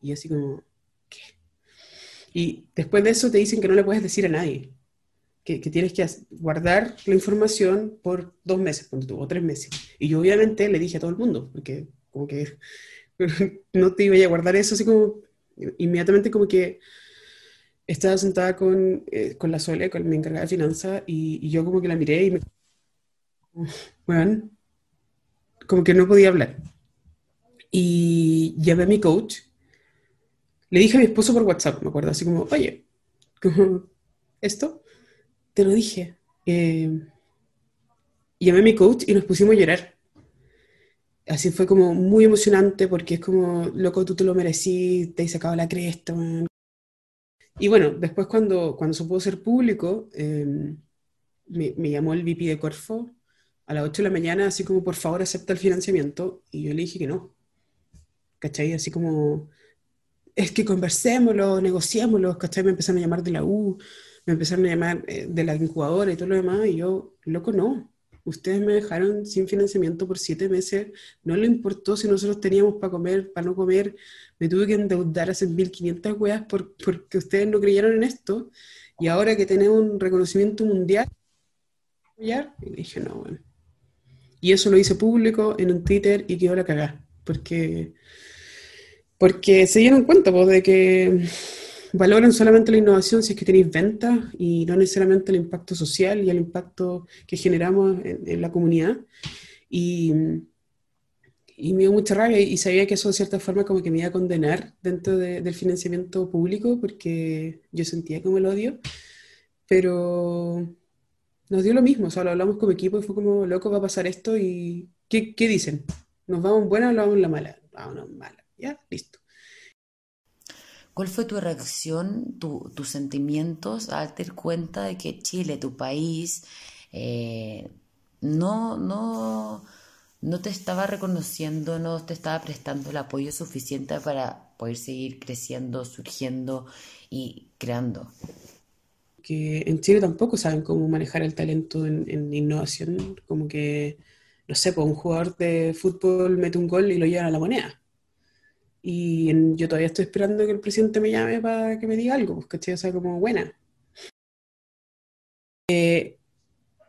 Y 0.00 0.12
así 0.12 0.30
como, 0.30 0.62
y 2.34 2.66
después 2.74 3.04
de 3.04 3.10
eso 3.10 3.30
te 3.30 3.38
dicen 3.38 3.60
que 3.60 3.68
no 3.68 3.74
le 3.74 3.84
puedes 3.84 4.02
decir 4.02 4.24
a 4.26 4.28
nadie, 4.28 4.72
que, 5.44 5.58
tienes 5.58 5.92
que 5.92 6.06
guardar 6.30 6.96
la 7.04 7.14
información 7.14 7.98
por 8.02 8.34
dos 8.44 8.58
meses, 8.58 8.88
o 8.92 9.26
tres 9.26 9.42
meses. 9.42 9.70
Y 9.98 10.08
yo 10.08 10.20
obviamente 10.20 10.68
le 10.68 10.78
dije 10.78 10.96
a 10.96 11.00
todo 11.00 11.10
el 11.10 11.16
mundo, 11.16 11.50
porque 11.52 11.88
como 12.10 12.26
que 12.26 12.58
no 13.72 13.94
te 13.94 14.04
iba 14.04 14.16
a 14.16 14.28
guardar 14.28 14.56
eso, 14.56 14.74
así 14.74 14.84
como 14.84 15.20
inmediatamente 15.78 16.30
como 16.30 16.48
que 16.48 16.80
estaba 17.86 18.16
sentada 18.16 18.56
con, 18.56 19.04
eh, 19.10 19.36
con 19.36 19.50
la 19.50 19.58
Sole, 19.58 19.90
con 19.90 20.08
mi 20.08 20.16
encargada 20.16 20.42
de 20.42 20.48
finanzas, 20.48 21.02
y, 21.06 21.38
y, 21.42 21.50
yo 21.50 21.64
como 21.64 21.82
que 21.82 21.88
la 21.88 21.96
miré 21.96 22.24
y 22.24 22.30
me... 22.30 22.40
Bueno, 24.06 24.48
como 25.66 25.84
que 25.84 25.92
no 25.92 26.08
podía 26.08 26.28
hablar. 26.28 26.56
Y 27.70 28.54
llamé 28.58 28.84
a 28.84 28.86
mi 28.86 29.00
coach 29.00 29.40
le 30.72 30.80
dije 30.80 30.96
a 30.96 31.00
mi 31.00 31.06
esposo 31.06 31.34
por 31.34 31.42
WhatsApp, 31.42 31.82
me 31.82 31.90
acuerdo, 31.90 32.10
así 32.10 32.24
como, 32.24 32.48
oye, 32.50 32.86
esto, 34.40 34.82
te 35.52 35.64
lo 35.64 35.70
dije. 35.70 36.16
Eh, 36.46 36.90
llamé 38.40 38.60
a 38.60 38.62
mi 38.62 38.74
coach 38.74 39.04
y 39.06 39.12
nos 39.12 39.24
pusimos 39.24 39.54
a 39.54 39.58
llorar. 39.58 39.98
Así 41.26 41.50
fue 41.50 41.66
como 41.66 41.92
muy 41.92 42.24
emocionante 42.24 42.88
porque 42.88 43.14
es 43.14 43.20
como, 43.20 43.66
loco, 43.74 44.02
tú 44.06 44.16
te 44.16 44.24
lo 44.24 44.34
merecí, 44.34 45.12
te 45.14 45.24
he 45.24 45.28
sacado 45.28 45.54
la 45.56 45.68
cresta. 45.68 46.14
Y 47.58 47.68
bueno, 47.68 47.90
después 47.90 48.26
cuando, 48.26 48.74
cuando 48.74 48.94
se 48.94 49.04
pudo 49.04 49.20
ser 49.20 49.42
público, 49.42 50.08
em, 50.14 50.78
me, 51.48 51.74
me, 51.76 51.90
llamó 51.90 52.14
el 52.14 52.22
VP 52.24 52.46
de 52.46 52.58
Corfo 52.58 53.14
a 53.66 53.74
las 53.74 53.84
8 53.84 54.02
de 54.02 54.08
la 54.08 54.12
mañana, 54.12 54.46
así 54.46 54.64
como, 54.64 54.82
por 54.82 54.94
favor, 54.94 55.20
acepta 55.20 55.52
el 55.52 55.58
financiamiento. 55.58 56.42
Y 56.50 56.62
yo 56.62 56.70
le 56.70 56.80
dije 56.80 56.98
que 56.98 57.06
no. 57.06 57.34
¿Cachai? 58.38 58.72
Así 58.72 58.90
como, 58.90 59.50
es 60.34 60.52
que 60.52 60.64
conversémoslo, 60.64 61.60
negociémoslo, 61.60 62.38
¿cachai? 62.38 62.64
Me 62.64 62.70
empezaron 62.70 62.98
a 62.98 63.02
llamar 63.02 63.22
de 63.22 63.30
la 63.30 63.44
U, 63.44 63.78
me 64.26 64.34
empezaron 64.34 64.64
a 64.66 64.68
llamar 64.68 65.04
eh, 65.08 65.26
de 65.28 65.44
la 65.44 65.54
incubadora 65.54 66.12
y 66.12 66.16
todo 66.16 66.28
lo 66.28 66.36
demás, 66.36 66.66
y 66.66 66.76
yo, 66.76 67.14
loco, 67.24 67.52
no. 67.52 67.90
Ustedes 68.24 68.60
me 68.60 68.74
dejaron 68.74 69.26
sin 69.26 69.48
financiamiento 69.48 70.06
por 70.06 70.18
siete 70.18 70.48
meses, 70.48 70.92
no 71.24 71.36
le 71.36 71.46
importó 71.46 71.96
si 71.96 72.06
nosotros 72.06 72.40
teníamos 72.40 72.74
para 72.74 72.90
comer, 72.90 73.32
para 73.32 73.46
no 73.46 73.54
comer, 73.56 73.96
me 74.38 74.48
tuve 74.48 74.66
que 74.66 74.74
endeudar 74.74 75.30
hace 75.30 75.48
1.500 75.48 76.16
weas 76.18 76.42
por, 76.46 76.74
porque 76.76 77.18
ustedes 77.18 77.48
no 77.48 77.60
creyeron 77.60 77.94
en 77.94 78.04
esto, 78.04 78.50
y 78.98 79.08
ahora 79.08 79.36
que 79.36 79.46
tenemos 79.46 79.80
un 79.80 79.98
reconocimiento 79.98 80.64
mundial, 80.64 81.08
y 82.60 82.70
dije, 82.70 83.00
no, 83.00 83.16
bueno. 83.16 83.38
Y 84.40 84.52
eso 84.52 84.70
lo 84.70 84.78
hice 84.78 84.94
público 84.94 85.56
en 85.58 85.72
un 85.72 85.84
Twitter 85.84 86.24
y 86.28 86.38
quedó 86.38 86.54
la 86.54 86.64
cagada, 86.64 87.04
porque 87.24 87.94
porque 89.22 89.68
se 89.68 89.78
dieron 89.78 90.02
cuenta 90.02 90.32
pues, 90.32 90.48
de 90.48 90.64
que 90.64 91.28
valoran 91.92 92.32
solamente 92.32 92.72
la 92.72 92.78
innovación 92.78 93.22
si 93.22 93.34
es 93.34 93.38
que 93.38 93.44
tenéis 93.44 93.70
ventas 93.70 94.18
y 94.36 94.66
no 94.66 94.74
necesariamente 94.74 95.30
el 95.30 95.36
impacto 95.36 95.76
social 95.76 96.24
y 96.24 96.28
el 96.28 96.38
impacto 96.38 97.06
que 97.24 97.36
generamos 97.36 97.98
en, 98.04 98.40
la 98.40 98.50
comunidad. 98.50 98.96
Y, 99.70 100.12
y, 101.56 101.72
me 101.72 101.82
dio 101.82 101.92
mucha 101.92 102.16
rabia 102.16 102.40
y 102.40 102.56
sabía 102.56 102.84
que 102.84 102.94
eso 102.94 103.10
de 103.10 103.14
cierta 103.14 103.38
forma 103.38 103.64
como 103.64 103.80
que 103.80 103.92
me 103.92 103.98
iba 103.98 104.08
a 104.08 104.10
condenar 104.10 104.74
dentro 104.82 105.16
del 105.16 105.54
financiamiento 105.54 106.28
público 106.28 106.80
porque 106.80 107.60
yo 107.70 107.84
sentía 107.84 108.20
como 108.24 108.38
el 108.38 108.46
odio, 108.46 108.80
pero 109.68 110.68
nos 111.48 111.62
dio 111.62 111.74
lo 111.74 111.82
mismo, 111.82 112.08
o 112.08 112.10
sea, 112.10 112.24
lo 112.24 112.30
hablamos 112.30 112.56
como 112.56 112.72
equipo 112.72 112.98
y 112.98 113.02
fue 113.04 113.14
como, 113.14 113.46
loco, 113.46 113.70
va 113.70 113.78
a 113.78 113.82
pasar 113.82 114.08
esto 114.08 114.36
y 114.36 114.90
¿qué, 115.08 115.36
qué 115.36 115.46
dicen? 115.46 115.84
¿Nos 116.26 116.42
vamos 116.42 116.68
buena 116.68 116.88
o 116.88 116.92
nos 116.92 117.06
vamos 117.06 117.20
la 117.20 117.28
mala? 117.28 117.60
Vámonos 117.70 118.10
mala 118.10 118.41
ya, 118.62 118.80
listo. 118.90 119.18
¿Cuál 120.94 121.08
fue 121.08 121.24
tu 121.24 121.40
reacción, 121.40 122.38
tus 122.38 122.88
sentimientos 122.88 123.88
al 123.88 124.08
darte 124.08 124.30
cuenta 124.30 124.84
de 124.84 124.98
que 124.98 125.18
Chile, 125.20 125.56
tu 125.56 125.76
país, 125.76 126.44
eh, 126.92 127.70
no, 128.20 128.76
no, 128.76 129.64
no 130.20 130.40
te 130.42 130.50
estaba 130.50 130.86
reconociendo, 130.86 131.78
no 131.78 132.04
te 132.04 132.12
estaba 132.14 132.42
prestando 132.44 132.90
el 132.90 132.98
apoyo 132.98 133.32
suficiente 133.32 133.98
para 134.00 134.54
poder 134.58 134.76
seguir 134.76 135.18
creciendo, 135.18 135.84
surgiendo 135.86 136.66
y 137.10 137.48
creando? 137.58 138.08
Que 139.22 139.62
en 139.66 139.80
Chile 139.80 140.00
tampoco 140.00 140.36
saben 140.36 140.62
cómo 140.62 140.88
manejar 140.88 141.22
el 141.22 141.34
talento 141.34 141.86
en, 141.86 142.10
en 142.10 142.34
innovación, 142.34 143.16
como 143.26 143.46
que, 143.48 143.98
no 144.48 144.54
sé, 144.56 144.72
pues 144.72 144.86
un 144.86 144.94
jugador 144.96 145.36
de 145.36 145.74
fútbol 145.74 146.38
mete 146.38 146.58
un 146.58 146.66
gol 146.68 146.90
y 146.90 146.98
lo 146.98 147.06
lleva 147.06 147.26
a 147.26 147.30
la 147.30 147.38
moneda 147.38 147.81
y 148.82 149.56
yo 149.56 149.68
todavía 149.68 149.86
estoy 149.86 150.04
esperando 150.04 150.44
que 150.44 150.52
el 150.52 150.60
presidente 150.60 151.00
me 151.00 151.10
llame 151.10 151.40
para 151.40 151.78
que 151.78 151.86
me 151.86 151.96
diga 151.96 152.14
algo, 152.14 152.40
pues. 152.48 152.68
O 152.68 152.76
sea, 152.76 152.92
como 152.92 153.20
buena. 153.20 153.54
Eh, 155.68 156.18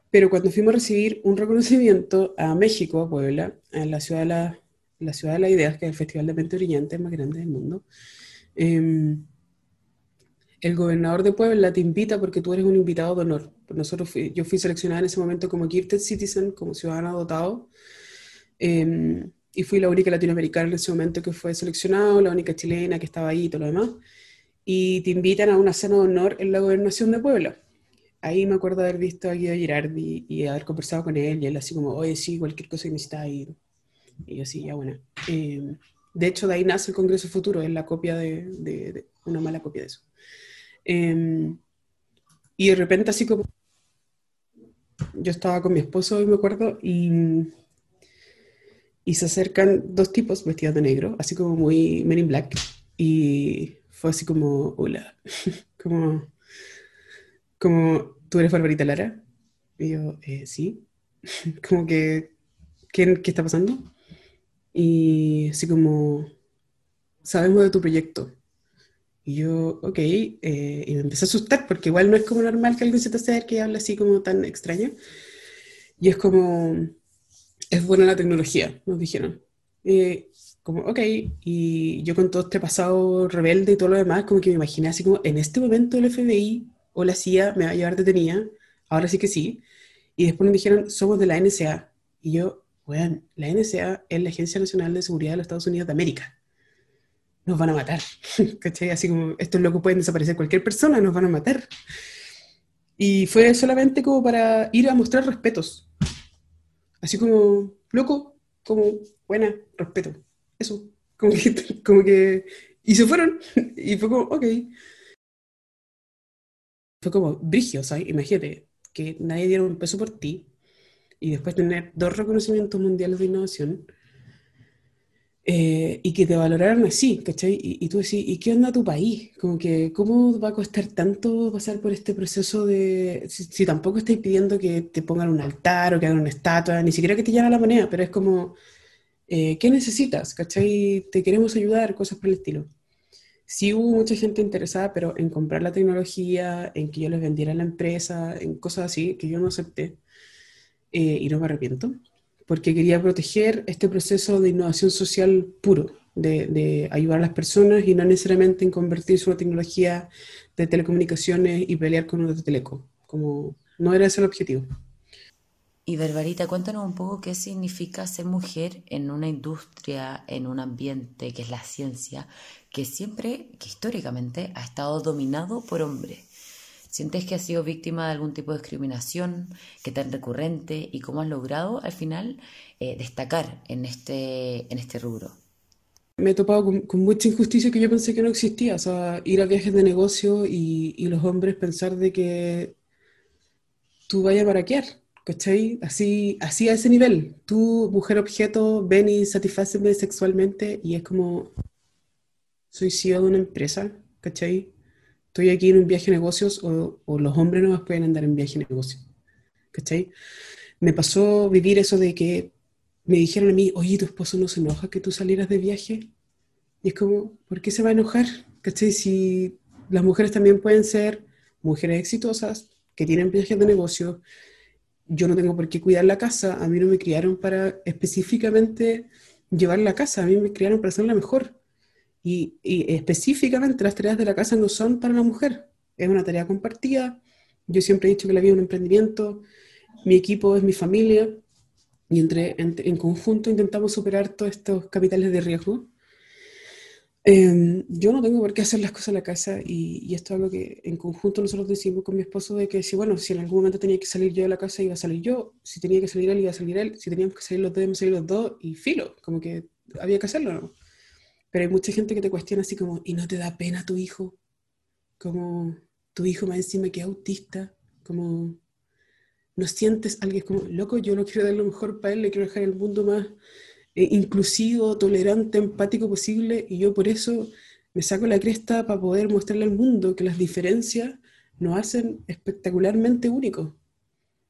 pero 0.10 0.29
cuando 0.29 0.51
fuimos 0.51 0.73
a 0.73 0.75
recibir 0.75 1.21
un 1.23 1.38
reconocimiento 1.38 2.34
a 2.38 2.56
México, 2.56 3.01
a 3.01 3.10
Puebla, 3.10 3.56
en 3.71 3.91
la 3.91 3.99
ciudad 3.99 4.21
de 4.21 4.25
la, 4.27 4.60
la 4.99 5.13
ciudad 5.13 5.34
de 5.36 5.39
las 5.39 5.51
ideas, 5.51 5.77
que 5.77 5.86
es 5.86 5.91
el 5.91 5.97
Festival 5.97 6.27
de 6.27 6.34
Mente 6.34 6.58
Brillante 6.58 6.97
más 6.99 7.12
grande 7.12 7.39
del 7.39 7.47
mundo, 7.47 7.84
em, 8.56 9.25
el 10.62 10.75
gobernador 10.75 11.23
de 11.23 11.34
Puebla 11.34 11.73
te 11.73 11.82
invita 11.82 12.19
porque 12.19 12.41
tú 12.41 12.53
eres 12.53 12.65
un 12.65 12.75
invitado 12.75 13.15
de 13.15 13.21
honor. 13.21 13.51
Nosotros 13.69 14.13
yo 14.34 14.45
fui 14.45 14.58
seleccionada 14.60 14.99
en 14.99 15.06
ese 15.06 15.19
momento 15.19 15.49
como 15.49 15.67
Gifted 15.67 15.99
Citizen, 15.99 16.51
como 16.51 16.73
ciudadano 16.73 17.17
dotado, 17.17 17.69
Em, 18.60 19.29
y 19.53 19.63
fui 19.63 19.79
la 19.79 19.89
única 19.89 20.09
latinoamericana 20.09 20.69
en 20.69 20.73
ese 20.73 20.91
momento 20.91 21.21
que 21.21 21.31
fue 21.31 21.53
seleccionado, 21.53 22.21
la 22.21 22.31
única 22.31 22.55
chilena 22.55 22.97
que 22.97 23.05
estaba 23.05 23.29
ahí 23.29 23.45
y 23.45 23.49
todo 23.49 23.61
lo 23.61 23.67
demás. 23.67 23.89
Y 24.65 25.01
te 25.01 25.11
invitan 25.11 25.49
a 25.49 25.57
una 25.57 25.73
cena 25.73 25.95
de 25.95 26.01
honor 26.01 26.35
en 26.39 26.51
la 26.51 26.59
gobernación 26.59 27.11
de 27.11 27.19
Puebla. 27.19 27.57
Ahí 28.21 28.45
me 28.45 28.55
acuerdo 28.55 28.81
haber 28.81 28.97
visto 28.97 29.29
a 29.29 29.33
Guido 29.33 29.53
Girardi 29.53 30.25
y 30.27 30.45
haber 30.45 30.65
conversado 30.65 31.03
con 31.03 31.17
él 31.17 31.43
y 31.43 31.47
él 31.47 31.57
así 31.57 31.75
como, 31.75 31.93
oye, 31.93 32.15
sí, 32.15 32.39
cualquier 32.39 32.69
cosa 32.69 32.83
que 32.83 32.91
necesitas. 32.91 33.27
Y, 33.27 33.55
y 34.25 34.37
yo 34.37 34.45
sí, 34.45 34.63
ya 34.63 34.73
bueno. 34.75 34.97
Em, 35.27 35.77
de 36.13 36.27
hecho, 36.27 36.47
de 36.47 36.55
ahí 36.55 36.63
nace 36.63 36.91
el 36.91 36.95
Congreso 36.95 37.27
Futuro, 37.27 37.61
es 37.61 37.69
la 37.69 37.85
copia 37.85 38.15
de, 38.15 38.45
de, 38.59 39.05
una 39.25 39.39
mala 39.39 39.61
copia 39.61 39.81
de 39.81 39.87
eso. 39.87 40.01
Em, 40.85 41.57
y 42.57 42.69
de 42.69 42.75
repente 42.75 43.09
así 43.09 43.25
como 43.25 43.45
yo 45.13 45.31
estaba 45.31 45.61
con 45.61 45.73
mi 45.73 45.79
esposo 45.79 46.21
y 46.21 46.25
me 46.25 46.35
acuerdo 46.35 46.77
y, 46.81 47.09
y 49.05 49.15
se 49.15 49.25
acercan 49.25 49.83
dos 49.95 50.11
tipos 50.11 50.45
vestidos 50.45 50.75
de 50.75 50.81
negro, 50.81 51.15
así 51.19 51.35
como 51.35 51.55
muy 51.55 52.03
Men 52.05 52.19
in 52.19 52.27
Black 52.27 52.55
y 52.97 53.77
fue 53.89 54.11
así 54.11 54.25
como 54.25 54.73
hola, 54.77 55.15
como 55.81 56.27
como 57.57 58.17
tú 58.29 58.39
eres 58.39 58.51
Barbarita 58.51 58.85
Lara 58.85 59.23
y 59.77 59.89
yo 59.89 60.17
eh, 60.21 60.45
sí, 60.45 60.85
como 61.67 61.85
que 61.85 62.31
¿qué, 62.91 63.21
¿qué 63.21 63.31
está 63.31 63.43
pasando? 63.43 63.77
Y 64.73 65.49
así 65.51 65.67
como 65.67 66.25
sabemos 67.23 67.63
de 67.63 67.69
tu 67.69 67.81
proyecto 67.81 68.31
y 69.25 69.35
yo, 69.35 69.79
ok, 69.81 69.99
eh, 69.99 70.83
y 70.85 70.95
me 70.95 71.01
empecé 71.01 71.25
a 71.25 71.27
asustar 71.27 71.65
porque 71.67 71.89
igual 71.89 72.11
no 72.11 72.17
es 72.17 72.23
como 72.23 72.41
normal 72.41 72.75
que 72.75 72.83
alguien 72.83 73.01
se 73.01 73.09
te 73.09 73.17
acerque 73.17 73.55
y 73.55 73.59
hable 73.59 73.77
así 73.77 73.95
como 73.95 74.21
tan 74.21 74.43
extraño. 74.43 74.91
Y 75.99 76.09
es 76.09 76.17
como, 76.17 76.89
es 77.75 77.86
buena 77.86 78.05
la 78.05 78.15
tecnología, 78.15 78.81
nos 78.86 78.99
dijeron. 78.99 79.41
como, 80.63 80.81
ok, 80.83 80.99
y 81.43 82.03
yo 82.03 82.15
con 82.15 82.31
todo 82.31 82.43
este 82.43 82.59
pasado 82.59 83.27
rebelde 83.27 83.73
y 83.73 83.77
todo 83.77 83.89
lo 83.89 83.97
demás, 83.97 84.23
como 84.25 84.41
que 84.41 84.49
me 84.49 84.55
imaginé 84.55 84.89
así 84.89 85.03
como, 85.03 85.19
en 85.23 85.38
este 85.38 85.59
momento 85.59 85.97
el 85.97 86.09
FBI 86.09 86.67
o 86.93 87.03
la 87.03 87.15
CIA 87.15 87.53
me 87.55 87.65
va 87.65 87.71
a 87.71 87.75
llevar 87.75 87.95
detenida, 87.95 88.43
ahora 88.89 89.07
sí 89.07 89.17
que 89.17 89.27
sí. 89.27 89.62
Y 90.15 90.25
después 90.25 90.45
nos 90.45 90.53
dijeron, 90.53 90.89
somos 90.91 91.19
de 91.19 91.25
la 91.25 91.39
NSA. 91.39 91.91
Y 92.21 92.33
yo, 92.33 92.63
bueno, 92.86 93.21
la 93.36 93.51
NSA 93.51 94.05
es 94.09 94.21
la 94.21 94.29
Agencia 94.29 94.59
Nacional 94.59 94.93
de 94.93 95.01
Seguridad 95.01 95.31
de 95.31 95.38
los 95.38 95.45
Estados 95.45 95.67
Unidos 95.67 95.88
de 95.88 95.93
América 95.93 96.39
nos 97.45 97.57
van 97.57 97.69
a 97.69 97.73
matar. 97.73 97.99
¿Cachai? 98.59 98.89
Así 98.89 99.07
como 99.09 99.36
estos 99.38 99.62
locos 99.62 99.81
pueden 99.81 99.99
desaparecer 99.99 100.36
cualquier 100.36 100.63
persona, 100.63 101.01
nos 101.01 101.13
van 101.13 101.25
a 101.25 101.29
matar. 101.29 101.67
Y 102.97 103.27
fue 103.27 103.53
solamente 103.53 104.03
como 104.03 104.23
para 104.23 104.69
ir 104.71 104.89
a 104.89 104.95
mostrar 104.95 105.25
respetos. 105.25 105.89
Así 107.03 107.17
como, 107.17 107.73
loco, 107.91 108.37
como, 108.65 108.93
buena, 109.27 109.53
respeto. 109.77 110.13
Eso. 110.57 110.89
Como 111.17 111.33
que, 111.33 111.83
como 111.83 112.03
que, 112.03 112.45
y 112.83 112.95
se 112.95 113.05
fueron. 113.05 113.39
Y 113.75 113.97
fue 113.97 114.09
como, 114.09 114.23
ok. 114.23 114.45
Fue 117.01 117.11
como, 117.11 117.35
brigio, 117.37 117.83
¿sabes? 117.83 118.07
Imagínate 118.07 118.67
que 118.93 119.17
nadie 119.19 119.47
diera 119.47 119.63
un 119.63 119.77
peso 119.77 119.97
por 119.97 120.09
ti 120.11 120.47
y 121.19 121.31
después 121.31 121.55
tener 121.55 121.91
dos 121.95 122.17
reconocimientos 122.17 122.79
mundiales 122.81 123.19
de 123.19 123.25
innovación 123.25 123.87
eh, 125.45 125.99
y 126.03 126.13
que 126.13 126.25
te 126.25 126.38
valoraran 126.38 126.86
así, 126.86 127.17
¿cachai? 127.17 127.60
Y, 127.62 127.89
tú 127.89 127.97
decís, 127.97 128.23
¿y 128.25 128.38
qué 128.39 128.53
onda 128.53 128.71
tu 128.71 128.84
país? 128.84 129.32
Como 129.38 129.58
que, 129.58 129.91
¿cómo 129.91 130.39
va 130.39 130.49
a 130.49 130.53
costar 130.53 130.88
tanto 130.88 131.51
pasar 131.51 131.79
por 131.82 131.91
este 131.91 132.13
proceso 132.13 132.65
de, 132.65 133.25
si, 133.29 133.65
tampoco 133.65 133.97
estáis 133.97 134.19
pidiendo 134.19 134.58
que 134.58 134.82
te 134.84 135.01
pongan 135.01 135.29
un 135.29 135.41
altar 135.41 135.95
o 135.95 135.99
que 135.99 136.06
hagan 136.08 136.19
una 136.19 136.29
estatua, 136.29 136.82
ni 136.82 136.91
siquiera 136.93 137.15
que 137.15 137.23
te 137.23 137.32
llamen 137.34 137.51
la 137.51 137.60
moneda, 137.60 137.89
pero 137.89 138.03
es 138.03 138.10
como, 138.10 138.56
eh, 139.27 139.58
¿qué 139.60 139.69
necesitas? 139.71 140.34
¿Cachai? 140.36 141.08
Te 141.12 141.23
queremos 141.23 141.56
ayudar, 141.56 141.95
cosas 141.95 142.17
por 142.19 142.29
el 142.29 142.36
estilo. 142.36 142.67
Sí 143.45 143.73
hubo 143.73 143.91
mucha 143.91 144.15
gente 144.15 144.41
interesada, 144.41 144.93
pero 144.93 145.15
en 145.17 145.29
comprar 145.29 145.62
la 145.63 145.71
tecnología, 145.71 146.71
en 146.75 146.91
que 146.91 147.01
yo 147.01 147.10
les 147.10 147.21
vendiera 147.21 147.53
la 147.53 147.63
empresa, 147.63 148.36
en 148.39 148.56
cosas 148.56 148.86
así, 148.86 149.15
que 149.15 149.27
yo 149.29 149.39
no 149.39 149.47
acepté 149.47 149.97
eh, 150.91 151.17
y 151.21 151.29
no 151.29 151.39
me 151.39 151.45
arrepiento 151.45 151.93
porque 152.45 152.73
quería 152.73 153.01
proteger 153.01 153.63
este 153.67 153.89
proceso 153.89 154.39
de 154.39 154.49
innovación 154.49 154.91
social 154.91 155.45
puro, 155.62 155.88
de, 156.15 156.89
ayudar 156.91 157.19
a 157.19 157.21
las 157.21 157.34
personas 157.34 157.88
y 157.88 157.95
no 157.95 158.03
necesariamente 158.06 158.65
en 158.65 158.71
convertirse 158.71 159.25
en 159.25 159.29
una 159.32 159.38
tecnología 159.38 160.10
de 160.56 160.67
telecomunicaciones 160.67 161.65
y 161.67 161.75
pelear 161.75 162.06
con 162.06 162.27
de 162.27 162.41
teleco, 162.41 162.88
como 163.08 163.56
no 163.77 163.93
era 163.93 164.06
ese 164.06 164.21
el 164.21 164.27
objetivo. 164.27 164.65
Y 165.86 165.97
Barbarita, 165.97 166.47
cuéntanos 166.47 166.86
un 166.86 166.95
poco 166.95 167.19
qué 167.19 167.36
significa 167.36 168.08
ser 168.08 168.25
mujer 168.25 168.84
en 168.86 169.12
una 169.12 169.27
industria, 169.27 170.23
en 170.27 170.47
un 170.47 170.62
ambiente 170.62 171.34
que 171.34 171.41
es 171.41 171.49
la 171.49 171.62
ciencia, 171.62 172.29
que 172.69 172.86
siempre, 172.86 173.49
que 173.60 173.67
históricamente 173.67 174.53
ha 174.56 174.63
estado 174.63 175.01
dominado 175.01 175.62
por 175.65 175.82
hombres. 175.82 176.19
¿Sientes 176.93 177.25
que 177.25 177.34
has 177.34 177.41
sido 177.41 177.63
víctima 177.63 178.06
de 178.06 178.12
algún 178.12 178.36
tipo 178.36 178.51
de 178.51 178.60
discriminación? 178.60 179.49
¿Qué 179.84 179.91
tan 179.91 180.12
recurrente? 180.12 180.89
¿Y 180.91 180.99
cómo 180.99 181.21
has 181.21 181.27
logrado 181.27 181.82
al 181.82 181.91
final 181.91 182.39
eh, 182.79 182.95
destacar 182.95 183.63
en 183.67 183.84
este, 183.86 184.71
en 184.71 184.77
este 184.77 184.99
rubro? 184.99 185.32
Me 186.17 186.29
he 186.29 186.36
topado 186.36 186.65
con, 186.86 186.99
mucha 186.99 187.29
injusticia 187.29 187.71
que 187.71 187.79
yo 187.79 187.89
pensé 187.89 188.13
que 188.13 188.21
no 188.21 188.29
existía. 188.29 188.75
O 188.75 188.77
sea, 188.77 189.23
ir 189.25 189.41
a 189.41 189.47
viajes 189.47 189.73
de 189.73 189.82
negocio 189.82 190.45
y, 190.45 190.93
y 190.95 191.08
los 191.08 191.23
hombres 191.23 191.56
pensar 191.56 191.95
de 191.95 192.13
que 192.13 192.75
tú 194.08 194.21
vayas 194.21 194.43
a 194.43 194.47
baraquear. 194.47 194.84
¿Cachai? 195.25 195.79
Así, 195.82 196.38
así 196.41 196.69
a 196.69 196.73
ese 196.73 196.89
nivel. 196.89 197.34
Tú, 197.45 197.89
mujer 197.91 198.19
objeto, 198.19 198.88
ven 198.88 199.10
y 199.10 199.25
satisfáceme 199.25 199.95
sexualmente 199.95 200.79
y 200.84 200.93
es 200.93 201.01
como, 201.01 201.53
soy 202.69 202.91
CEO 202.91 203.23
de 203.23 203.27
una 203.29 203.38
empresa, 203.39 203.91
¿cachai? 204.21 204.72
Estoy 205.34 205.50
aquí 205.50 205.72
en 205.72 205.80
un 205.80 205.88
viaje 205.88 206.06
de 206.06 206.12
negocios 206.12 206.63
o, 206.63 207.00
los 207.08 207.38
hombres 207.39 207.63
no 207.63 207.84
pueden 207.84 208.04
andar 208.04 208.24
en 208.24 208.36
viaje 208.36 208.60
de 208.60 208.67
negocios. 208.69 209.04
¿Cachai? 209.72 210.12
Me 210.80 210.93
pasó 210.93 211.50
vivir 211.50 211.80
eso 211.80 211.98
de 211.98 212.13
que 212.13 212.52
me 213.06 213.17
dijeron 213.17 213.50
a 213.50 213.54
mí, 213.54 213.72
oye, 213.74 213.98
tu 213.98 214.06
esposo 214.06 214.38
no 214.38 214.48
se 214.48 214.60
enoja 214.60 214.91
que 214.91 215.00
tú 215.00 215.12
salieras 215.12 215.50
de 215.50 215.58
viaje. 215.58 216.12
Y 216.84 216.89
es 216.89 216.93
como, 216.93 217.36
¿por 217.48 217.62
qué 217.62 217.72
se 217.72 217.82
va 217.82 217.89
a 217.89 217.93
enojar? 217.93 218.28
¿Cachai? 218.62 218.91
Si 218.91 219.58
las 219.89 220.04
mujeres 220.04 220.32
también 220.32 220.62
pueden 220.62 220.84
ser 220.84 221.26
mujeres 221.63 222.00
exitosas, 222.00 222.69
que 222.96 223.08
tienen 223.08 223.32
viajes 223.32 223.58
de 223.58 223.65
negocio, 223.65 224.22
yo 225.08 225.28
no 225.28 225.36
tengo 225.36 225.56
por 225.56 225.67
qué 225.67 225.82
cuidar 225.82 226.06
la 226.06 226.19
casa, 226.19 226.63
a 226.63 226.67
mí 226.67 226.80
no 226.80 226.86
me 226.86 227.00
criaron 227.00 227.38
para 227.38 227.80
específicamente 227.86 229.10
llevar 229.50 229.80
la 229.80 229.96
casa, 229.96 230.22
a 230.22 230.28
mí 230.28 230.38
me 230.38 230.54
criaron 230.54 230.80
para 230.80 230.89
hacerla 230.89 231.15
mejor. 231.15 231.60
Y, 232.23 232.57
específicamente 232.63 233.83
las 233.83 233.95
tareas 233.95 234.17
de 234.17 234.25
la 234.25 234.33
casa 234.33 234.55
no 234.55 234.69
son 234.69 234.99
para 234.99 235.13
la 235.13 235.23
mujer, 235.23 235.69
es 235.97 236.07
una 236.07 236.23
tarea 236.23 236.47
compartida. 236.47 237.21
Yo 237.67 237.81
siempre 237.81 238.09
he 238.09 238.13
dicho 238.13 238.27
que 238.27 238.33
la 238.33 238.39
vida 238.39 238.51
es 238.51 238.53
un 238.53 238.63
emprendimiento, 238.63 239.41
mi 240.05 240.15
equipo 240.15 240.55
es 240.55 240.63
mi 240.63 240.73
familia 240.73 241.29
y 242.09 242.19
entre, 242.19 242.55
en, 242.57 242.97
conjunto 242.97 243.49
intentamos 243.49 243.93
superar 243.93 244.29
todos 244.29 244.51
estos 244.51 244.89
capitales 244.89 245.31
de 245.31 245.41
riesgo. 245.41 245.88
Em, 247.25 247.86
yo 247.88 248.12
no 248.12 248.21
tengo 248.21 248.39
por 248.41 248.53
qué 248.53 248.62
hacer 248.63 248.81
las 248.81 248.91
cosas 248.91 249.09
en 249.09 249.13
la 249.15 249.23
casa 249.23 249.59
y, 249.63 250.13
esto 250.13 250.33
es 250.33 250.38
algo 250.38 250.49
que 250.49 250.81
en 250.83 250.97
conjunto 250.97 251.41
nosotros 251.41 251.67
decimos 251.69 252.03
con 252.03 252.15
mi 252.15 252.21
esposo 252.21 252.55
de 252.55 252.67
que 252.67 252.83
si, 252.83 252.95
bueno, 252.95 253.17
si 253.17 253.33
en 253.33 253.39
algún 253.39 253.59
momento 253.59 253.79
tenía 253.79 253.99
que 253.99 254.05
salir 254.05 254.33
yo 254.33 254.43
de 254.43 254.49
la 254.49 254.57
casa, 254.57 254.83
iba 254.83 254.93
a 254.93 254.97
salir 254.97 255.21
yo, 255.21 255.53
si 255.63 255.79
tenía 255.79 256.01
que 256.01 256.07
salir 256.07 256.29
él, 256.29 256.39
iba 256.39 256.51
a 256.51 256.53
salir 256.53 256.77
él, 256.77 256.99
si 256.99 257.09
teníamos 257.09 257.36
que 257.36 257.41
salir 257.41 257.62
los 257.63 257.73
dos, 257.73 257.81
íbamos 257.81 257.97
a 257.97 257.99
salir 257.99 258.13
los 258.13 258.27
dos 258.27 258.53
y 258.62 258.75
filo, 258.75 259.15
como 259.21 259.39
que 259.39 259.65
había 259.99 260.19
que 260.19 260.25
hacerlo. 260.25 260.53
¿no? 260.53 260.73
Pero 261.53 261.65
hay 261.65 261.71
mucha 261.71 261.91
gente 261.91 262.15
que 262.15 262.21
te 262.21 262.31
cuestiona 262.31 262.61
así 262.61 262.75
como, 262.75 262.99
¿y 263.05 263.13
no 263.13 263.27
te 263.27 263.37
da 263.37 263.55
pena 263.59 263.85
tu 263.85 263.95
hijo? 263.95 264.35
Como 265.19 265.77
tu 266.15 266.25
hijo 266.25 266.47
más 266.47 266.57
encima 266.57 266.89
que 266.89 267.01
es 267.01 267.05
autista, 267.05 267.75
como 268.01 268.57
no 269.55 269.67
sientes 269.67 270.17
alguien 270.21 270.43
como, 270.43 270.63
loco, 270.63 270.97
yo 270.97 271.15
no 271.15 271.25
quiero 271.25 271.43
dar 271.43 271.53
lo 271.53 271.65
mejor 271.65 272.01
para 272.01 272.15
él, 272.15 272.23
le 272.23 272.31
quiero 272.31 272.47
dejar 272.47 272.63
el 272.63 272.73
mundo 272.73 273.03
más 273.03 273.27
eh, 273.93 274.07
inclusivo, 274.09 274.97
tolerante, 274.97 275.60
empático 275.60 276.10
posible, 276.10 276.65
y 276.67 276.79
yo 276.79 276.91
por 276.95 277.08
eso 277.08 277.47
me 277.93 278.01
saco 278.01 278.25
la 278.25 278.39
cresta 278.39 278.87
para 278.87 278.99
poder 278.99 279.29
mostrarle 279.29 279.65
al 279.65 279.75
mundo 279.75 280.15
que 280.15 280.23
las 280.23 280.39
diferencias 280.39 281.19
nos 281.60 281.77
hacen 281.77 282.23
espectacularmente 282.27 283.29
únicos 283.29 283.73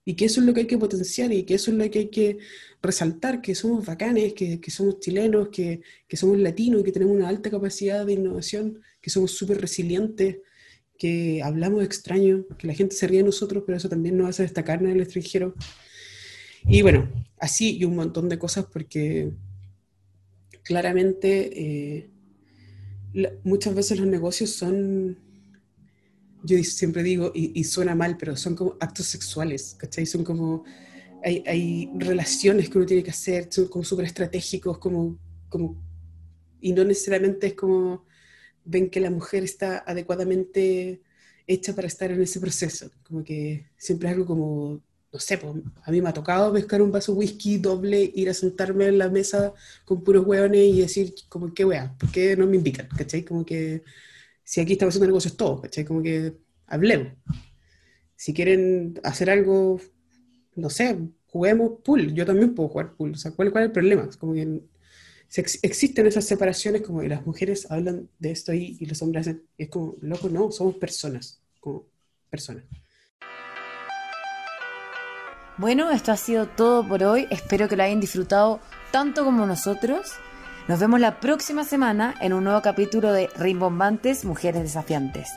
y 0.05 0.15
que 0.15 0.25
eso 0.25 0.41
es 0.41 0.47
lo 0.47 0.53
que 0.53 0.61
hay 0.61 0.67
que 0.67 0.77
potenciar 0.77 1.31
y 1.31 1.43
que 1.43 1.55
eso 1.55 1.71
es 1.71 1.77
lo 1.77 1.89
que 1.89 1.99
hay 1.99 2.09
que 2.09 2.37
resaltar, 2.81 3.41
que 3.41 3.55
somos 3.55 3.85
bacanes, 3.85 4.33
que, 4.33 4.59
que 4.59 4.71
somos 4.71 4.99
chilenos, 4.99 5.49
que, 5.49 5.81
que, 6.07 6.17
somos 6.17 6.37
latinos 6.39 6.83
que 6.83 6.91
tenemos 6.91 7.15
una 7.15 7.29
alta 7.29 7.49
capacidad 7.49 8.05
de 8.05 8.13
innovación, 8.13 8.81
que 9.01 9.09
somos 9.09 9.31
súper 9.31 9.61
resilientes, 9.61 10.37
que 10.97 11.41
hablamos 11.41 11.83
extraño, 11.83 12.45
que 12.57 12.67
la 12.67 12.73
gente 12.73 12.95
se 12.95 13.07
ríe 13.07 13.19
de 13.19 13.25
nosotros, 13.25 13.63
pero 13.65 13.77
eso 13.77 13.89
también 13.89 14.17
nos 14.17 14.29
hace 14.29 14.43
destacar 14.43 14.81
en 14.81 14.89
el 14.89 15.01
extranjero. 15.01 15.55
Y 16.65 16.81
bueno, 16.81 17.09
así 17.39 17.77
y 17.77 17.85
un 17.85 17.95
montón 17.95 18.29
de 18.29 18.39
cosas 18.39 18.65
porque 18.71 19.31
claramente 20.63 21.61
eh, 21.61 22.09
muchas 23.43 23.75
veces 23.75 23.99
los 23.99 24.07
negocios 24.07 24.51
son 24.51 25.17
yo 26.43 26.61
siempre 26.63 27.03
digo, 27.03 27.31
y, 27.33 27.63
suena 27.63 27.95
mal, 27.95 28.17
pero 28.17 28.35
son 28.35 28.55
como 28.55 28.75
actos 28.79 29.05
sexuales, 29.07 29.75
¿cachai? 29.77 30.05
Son 30.05 30.23
como 30.23 30.63
hay, 31.23 31.43
hay, 31.47 31.89
relaciones 31.95 32.69
que 32.69 32.77
uno 32.77 32.85
tiene 32.85 33.03
que 33.03 33.11
hacer, 33.11 33.47
son 33.49 33.67
como 33.67 33.83
súper 33.83 34.05
estratégicos, 34.05 34.77
como, 34.77 35.17
como, 35.49 35.81
y 36.59 36.73
no 36.73 36.83
necesariamente 36.83 37.47
es 37.47 37.53
como 37.53 38.05
ven 38.65 38.89
que 38.89 38.99
la 38.99 39.09
mujer 39.09 39.43
está 39.43 39.83
adecuadamente 39.85 41.01
hecha 41.47 41.73
para 41.73 41.87
estar 41.87 42.11
en 42.11 42.21
ese 42.21 42.39
proceso. 42.39 42.89
Como 43.03 43.23
que 43.23 43.67
siempre 43.77 44.09
es 44.09 44.13
algo 44.13 44.25
como, 44.25 44.81
no 45.11 45.19
sé, 45.19 45.37
pues, 45.37 45.53
a 45.83 45.91
mí 45.91 46.01
me 46.01 46.09
ha 46.09 46.13
tocado 46.13 46.51
pescar 46.53 46.81
un 46.81 46.91
vaso 46.91 47.13
de 47.13 47.19
whisky 47.19 47.57
doble, 47.57 48.11
ir 48.15 48.29
a 48.29 48.33
sentarme 48.33 48.87
en 48.87 48.97
la 48.97 49.09
mesa 49.09 49.53
con 49.85 50.03
puros 50.03 50.25
hueones 50.25 50.73
y 50.73 50.81
decir, 50.81 51.13
como, 51.29 51.53
¿qué 51.53 51.65
wea? 51.65 51.95
¿Por 51.97 52.11
qué 52.11 52.35
no 52.35 52.47
me 52.47 52.57
invitan? 52.57 52.87
¿Cachai? 52.97 53.23
Como 53.23 53.45
que 53.45 53.83
si 54.43 54.61
aquí 54.61 54.73
estamos 54.73 54.93
haciendo 54.93 55.07
negocios 55.07 55.37
todos. 55.37 55.61
Como 55.87 56.01
que 56.01 56.35
hablemos. 56.67 57.13
Si 58.15 58.33
quieren 58.33 58.99
hacer 59.03 59.29
algo, 59.29 59.79
no 60.55 60.69
sé, 60.69 60.97
juguemos 61.27 61.81
pool. 61.83 62.13
Yo 62.13 62.25
también 62.25 62.53
puedo 62.53 62.69
jugar 62.69 62.95
pool. 62.95 63.11
O 63.11 63.17
sea, 63.17 63.31
¿cuál, 63.31 63.51
cuál 63.51 63.63
es 63.63 63.67
el 63.67 63.73
problema? 63.73 64.09
como 64.19 64.33
que 64.33 64.61
existen 65.41 66.05
esas 66.05 66.25
separaciones 66.25 66.83
como 66.83 67.01
que 67.01 67.09
las 67.09 67.25
mujeres 67.25 67.65
hablan 67.71 68.07
de 68.19 68.31
esto 68.31 68.51
ahí 68.51 68.77
y 68.79 68.85
los 68.85 69.01
hombres 69.01 69.27
hacen, 69.27 69.43
y 69.57 69.63
es 69.63 69.69
como, 69.69 69.95
loco, 70.01 70.29
no, 70.29 70.51
somos 70.51 70.75
personas, 70.75 71.41
como 71.59 71.85
personas. 72.29 72.63
Bueno, 75.57 75.91
esto 75.91 76.11
ha 76.11 76.17
sido 76.17 76.47
todo 76.47 76.87
por 76.87 77.03
hoy. 77.03 77.27
Espero 77.29 77.67
que 77.67 77.75
lo 77.75 77.83
hayan 77.83 77.99
disfrutado 77.99 78.59
tanto 78.91 79.23
como 79.23 79.45
nosotros. 79.45 80.13
Nos 80.65 80.79
vemos 80.79 81.01
la 81.01 81.19
próxima 81.19 81.65
semana 81.65 82.15
en 82.21 82.31
un 82.31 82.45
nuevo 82.45 82.61
capítulo 82.61 83.11
de 83.11 83.29
Rimbombantes 83.35 84.23
Mujeres 84.23 84.61
Desafiantes. 84.63 85.29